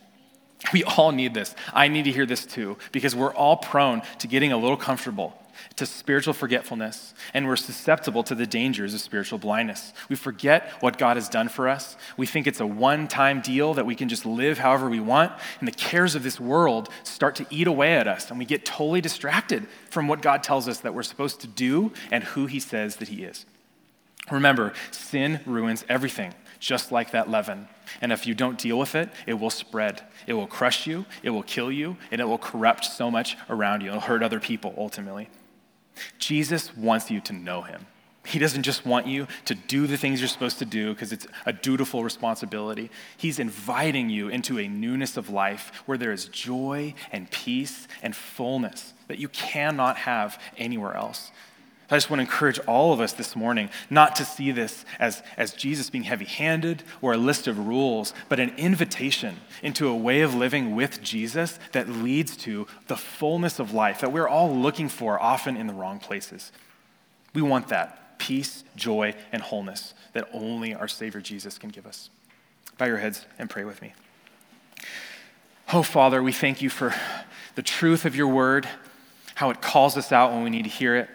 We 0.72 0.84
all 0.84 1.12
need 1.12 1.34
this. 1.34 1.54
I 1.72 1.88
need 1.88 2.04
to 2.04 2.12
hear 2.12 2.26
this 2.26 2.46
too 2.46 2.78
because 2.92 3.14
we're 3.14 3.34
all 3.34 3.56
prone 3.56 4.02
to 4.18 4.26
getting 4.26 4.52
a 4.52 4.56
little 4.56 4.76
comfortable 4.76 5.38
to 5.76 5.86
spiritual 5.86 6.34
forgetfulness, 6.34 7.14
and 7.32 7.46
we're 7.46 7.56
susceptible 7.56 8.22
to 8.24 8.34
the 8.34 8.46
dangers 8.46 8.94
of 8.94 9.00
spiritual 9.00 9.38
blindness. 9.38 9.92
We 10.08 10.16
forget 10.16 10.70
what 10.80 10.98
God 10.98 11.16
has 11.16 11.28
done 11.28 11.48
for 11.48 11.68
us. 11.68 11.96
We 12.16 12.26
think 12.26 12.46
it's 12.46 12.60
a 12.60 12.66
one 12.66 13.08
time 13.08 13.40
deal 13.40 13.74
that 13.74 13.86
we 13.86 13.94
can 13.94 14.08
just 14.08 14.26
live 14.26 14.58
however 14.58 14.88
we 14.88 15.00
want, 15.00 15.32
and 15.58 15.68
the 15.68 15.72
cares 15.72 16.14
of 16.14 16.22
this 16.22 16.38
world 16.38 16.88
start 17.02 17.34
to 17.36 17.46
eat 17.50 17.66
away 17.66 17.94
at 17.94 18.08
us, 18.08 18.30
and 18.30 18.38
we 18.38 18.44
get 18.44 18.64
totally 18.64 19.00
distracted 19.00 19.66
from 19.90 20.08
what 20.08 20.22
God 20.22 20.42
tells 20.42 20.68
us 20.68 20.80
that 20.80 20.94
we're 20.94 21.02
supposed 21.02 21.40
to 21.40 21.46
do 21.46 21.92
and 22.10 22.24
who 22.24 22.46
He 22.46 22.60
says 22.60 22.96
that 22.96 23.08
He 23.08 23.24
is. 23.24 23.46
Remember, 24.30 24.72
sin 24.90 25.40
ruins 25.44 25.84
everything 25.88 26.34
just 26.64 26.90
like 26.90 27.10
that 27.10 27.30
leaven. 27.30 27.68
And 28.00 28.10
if 28.10 28.26
you 28.26 28.34
don't 28.34 28.58
deal 28.58 28.78
with 28.78 28.94
it, 28.94 29.10
it 29.26 29.34
will 29.34 29.50
spread. 29.50 30.02
It 30.26 30.32
will 30.32 30.46
crush 30.46 30.86
you, 30.86 31.04
it 31.22 31.30
will 31.30 31.42
kill 31.42 31.70
you, 31.70 31.98
and 32.10 32.20
it 32.20 32.24
will 32.24 32.38
corrupt 32.38 32.86
so 32.86 33.10
much 33.10 33.36
around 33.50 33.82
you. 33.82 33.88
It'll 33.88 34.00
hurt 34.00 34.22
other 34.22 34.40
people 34.40 34.74
ultimately. 34.78 35.28
Jesus 36.18 36.76
wants 36.76 37.10
you 37.10 37.20
to 37.22 37.32
know 37.32 37.62
him. 37.62 37.86
He 38.26 38.38
doesn't 38.38 38.62
just 38.62 38.86
want 38.86 39.06
you 39.06 39.26
to 39.44 39.54
do 39.54 39.86
the 39.86 39.98
things 39.98 40.20
you're 40.20 40.28
supposed 40.28 40.58
to 40.60 40.64
do 40.64 40.94
because 40.94 41.12
it's 41.12 41.26
a 41.44 41.52
dutiful 41.52 42.02
responsibility. 42.02 42.90
He's 43.18 43.38
inviting 43.38 44.08
you 44.08 44.28
into 44.28 44.58
a 44.58 44.66
newness 44.66 45.18
of 45.18 45.28
life 45.28 45.82
where 45.84 45.98
there 45.98 46.12
is 46.12 46.26
joy 46.28 46.94
and 47.12 47.30
peace 47.30 47.86
and 48.02 48.16
fullness 48.16 48.94
that 49.08 49.18
you 49.18 49.28
cannot 49.28 49.98
have 49.98 50.40
anywhere 50.56 50.94
else. 50.94 51.30
I 51.90 51.96
just 51.96 52.08
want 52.08 52.18
to 52.18 52.24
encourage 52.24 52.58
all 52.60 52.92
of 52.92 53.00
us 53.00 53.12
this 53.12 53.36
morning 53.36 53.68
not 53.90 54.16
to 54.16 54.24
see 54.24 54.50
this 54.50 54.84
as, 54.98 55.22
as 55.36 55.52
Jesus 55.52 55.90
being 55.90 56.04
heavy 56.04 56.24
handed 56.24 56.82
or 57.02 57.12
a 57.12 57.18
list 57.18 57.46
of 57.46 57.66
rules, 57.66 58.14
but 58.28 58.40
an 58.40 58.54
invitation 58.56 59.36
into 59.62 59.86
a 59.88 59.96
way 59.96 60.22
of 60.22 60.34
living 60.34 60.74
with 60.74 61.02
Jesus 61.02 61.58
that 61.72 61.88
leads 61.88 62.36
to 62.38 62.66
the 62.86 62.96
fullness 62.96 63.58
of 63.58 63.74
life 63.74 64.00
that 64.00 64.12
we're 64.12 64.28
all 64.28 64.54
looking 64.54 64.88
for, 64.88 65.20
often 65.22 65.56
in 65.56 65.66
the 65.66 65.74
wrong 65.74 65.98
places. 65.98 66.52
We 67.34 67.42
want 67.42 67.68
that 67.68 68.18
peace, 68.18 68.64
joy, 68.76 69.14
and 69.32 69.42
wholeness 69.42 69.92
that 70.14 70.28
only 70.32 70.74
our 70.74 70.88
Savior 70.88 71.20
Jesus 71.20 71.58
can 71.58 71.68
give 71.68 71.86
us. 71.86 72.08
Bow 72.78 72.86
your 72.86 72.98
heads 72.98 73.26
and 73.38 73.50
pray 73.50 73.64
with 73.64 73.82
me. 73.82 73.92
Oh, 75.72 75.82
Father, 75.82 76.22
we 76.22 76.32
thank 76.32 76.62
you 76.62 76.70
for 76.70 76.94
the 77.54 77.62
truth 77.62 78.04
of 78.04 78.16
your 78.16 78.28
word, 78.28 78.68
how 79.34 79.50
it 79.50 79.60
calls 79.60 79.96
us 79.96 80.12
out 80.12 80.32
when 80.32 80.42
we 80.42 80.50
need 80.50 80.64
to 80.64 80.70
hear 80.70 80.96
it. 80.96 81.08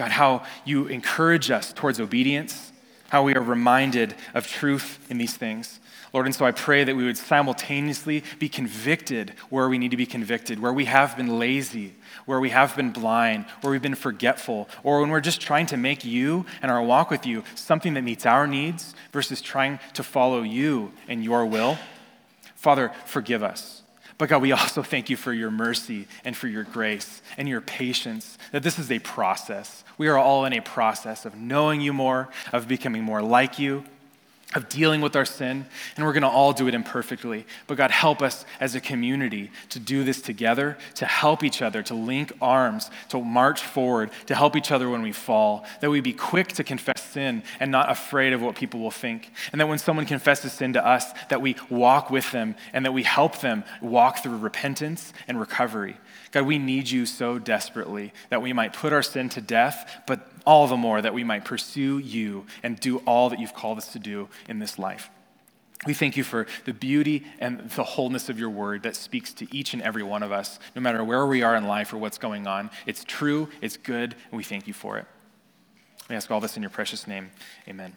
God, 0.00 0.12
how 0.12 0.44
you 0.64 0.86
encourage 0.86 1.50
us 1.50 1.74
towards 1.74 2.00
obedience, 2.00 2.72
how 3.10 3.22
we 3.22 3.34
are 3.34 3.42
reminded 3.42 4.14
of 4.32 4.46
truth 4.46 4.98
in 5.10 5.18
these 5.18 5.36
things. 5.36 5.78
Lord, 6.14 6.24
and 6.24 6.34
so 6.34 6.46
I 6.46 6.52
pray 6.52 6.84
that 6.84 6.96
we 6.96 7.04
would 7.04 7.18
simultaneously 7.18 8.24
be 8.38 8.48
convicted 8.48 9.34
where 9.50 9.68
we 9.68 9.76
need 9.76 9.90
to 9.90 9.98
be 9.98 10.06
convicted, 10.06 10.58
where 10.58 10.72
we 10.72 10.86
have 10.86 11.18
been 11.18 11.38
lazy, 11.38 11.92
where 12.24 12.40
we 12.40 12.48
have 12.48 12.74
been 12.76 12.92
blind, 12.92 13.44
where 13.60 13.70
we've 13.72 13.82
been 13.82 13.94
forgetful, 13.94 14.70
or 14.84 15.02
when 15.02 15.10
we're 15.10 15.20
just 15.20 15.42
trying 15.42 15.66
to 15.66 15.76
make 15.76 16.02
you 16.02 16.46
and 16.62 16.70
our 16.70 16.82
walk 16.82 17.10
with 17.10 17.26
you 17.26 17.44
something 17.54 17.92
that 17.92 18.00
meets 18.00 18.24
our 18.24 18.46
needs 18.46 18.94
versus 19.12 19.42
trying 19.42 19.78
to 19.92 20.02
follow 20.02 20.40
you 20.40 20.92
and 21.08 21.22
your 21.22 21.44
will. 21.44 21.76
Father, 22.54 22.90
forgive 23.04 23.42
us. 23.42 23.79
But 24.20 24.28
God, 24.28 24.42
we 24.42 24.52
also 24.52 24.82
thank 24.82 25.08
you 25.08 25.16
for 25.16 25.32
your 25.32 25.50
mercy 25.50 26.06
and 26.26 26.36
for 26.36 26.46
your 26.46 26.64
grace 26.64 27.22
and 27.38 27.48
your 27.48 27.62
patience, 27.62 28.36
that 28.52 28.62
this 28.62 28.78
is 28.78 28.90
a 28.90 28.98
process. 28.98 29.82
We 29.96 30.08
are 30.08 30.18
all 30.18 30.44
in 30.44 30.52
a 30.52 30.60
process 30.60 31.24
of 31.24 31.36
knowing 31.36 31.80
you 31.80 31.94
more, 31.94 32.28
of 32.52 32.68
becoming 32.68 33.02
more 33.02 33.22
like 33.22 33.58
you, 33.58 33.82
of 34.54 34.68
dealing 34.68 35.00
with 35.00 35.14
our 35.14 35.24
sin, 35.24 35.64
and 35.96 36.04
we're 36.04 36.12
going 36.12 36.22
to 36.22 36.28
all 36.28 36.52
do 36.52 36.66
it 36.66 36.74
imperfectly. 36.74 37.46
But 37.68 37.76
God, 37.76 37.90
help 37.92 38.20
us 38.20 38.44
as 38.58 38.74
a 38.74 38.80
community 38.80 39.50
to 39.68 39.78
do 39.78 40.02
this 40.02 40.20
together, 40.20 40.76
to 40.94 41.06
help 41.06 41.44
each 41.44 41.62
other, 41.62 41.82
to 41.84 41.94
link 41.94 42.32
arms, 42.40 42.90
to 43.10 43.20
march 43.22 43.62
forward, 43.62 44.10
to 44.26 44.34
help 44.34 44.56
each 44.56 44.72
other 44.72 44.90
when 44.90 45.02
we 45.02 45.12
fall, 45.12 45.64
that 45.80 45.90
we 45.90 46.00
be 46.00 46.12
quick 46.12 46.48
to 46.48 46.64
confess 46.64 47.02
sin 47.02 47.44
and 47.60 47.70
not 47.70 47.90
afraid 47.90 48.32
of 48.32 48.42
what 48.42 48.56
people 48.56 48.80
will 48.80 48.90
think. 48.90 49.30
And 49.52 49.60
that 49.60 49.68
when 49.68 49.78
someone 49.78 50.06
confesses 50.06 50.52
sin 50.52 50.72
to 50.72 50.84
us, 50.84 51.12
that 51.28 51.40
we 51.40 51.54
walk 51.68 52.10
with 52.10 52.32
them 52.32 52.56
and 52.72 52.84
that 52.84 52.92
we 52.92 53.04
help 53.04 53.40
them 53.40 53.62
walk 53.80 54.18
through 54.18 54.38
repentance 54.38 55.12
and 55.28 55.38
recovery. 55.38 55.96
God, 56.32 56.46
we 56.46 56.58
need 56.58 56.88
you 56.88 57.06
so 57.06 57.38
desperately 57.38 58.12
that 58.28 58.40
we 58.40 58.52
might 58.52 58.72
put 58.72 58.92
our 58.92 59.02
sin 59.02 59.28
to 59.30 59.40
death, 59.40 60.02
but 60.06 60.28
all 60.46 60.66
the 60.66 60.76
more 60.76 61.02
that 61.02 61.12
we 61.12 61.24
might 61.24 61.44
pursue 61.44 61.98
you 61.98 62.46
and 62.62 62.78
do 62.78 62.98
all 62.98 63.30
that 63.30 63.40
you've 63.40 63.54
called 63.54 63.78
us 63.78 63.92
to 63.92 63.98
do 63.98 64.28
in 64.48 64.58
this 64.58 64.78
life. 64.78 65.10
We 65.86 65.94
thank 65.94 66.16
you 66.16 66.24
for 66.24 66.46
the 66.66 66.74
beauty 66.74 67.24
and 67.38 67.70
the 67.70 67.84
wholeness 67.84 68.28
of 68.28 68.38
your 68.38 68.50
word 68.50 68.82
that 68.82 68.96
speaks 68.96 69.32
to 69.34 69.54
each 69.54 69.72
and 69.72 69.82
every 69.82 70.02
one 70.02 70.22
of 70.22 70.30
us, 70.30 70.58
no 70.76 70.82
matter 70.82 71.02
where 71.02 71.26
we 71.26 71.42
are 71.42 71.56
in 71.56 71.66
life 71.66 71.92
or 71.92 71.96
what's 71.96 72.18
going 72.18 72.46
on. 72.46 72.70
It's 72.84 73.02
true, 73.02 73.48
it's 73.62 73.78
good, 73.78 74.14
and 74.30 74.36
we 74.36 74.44
thank 74.44 74.66
you 74.66 74.74
for 74.74 74.98
it. 74.98 75.06
We 76.08 76.16
ask 76.16 76.30
all 76.30 76.40
this 76.40 76.56
in 76.56 76.62
your 76.62 76.70
precious 76.70 77.06
name. 77.06 77.30
Amen. 77.66 77.96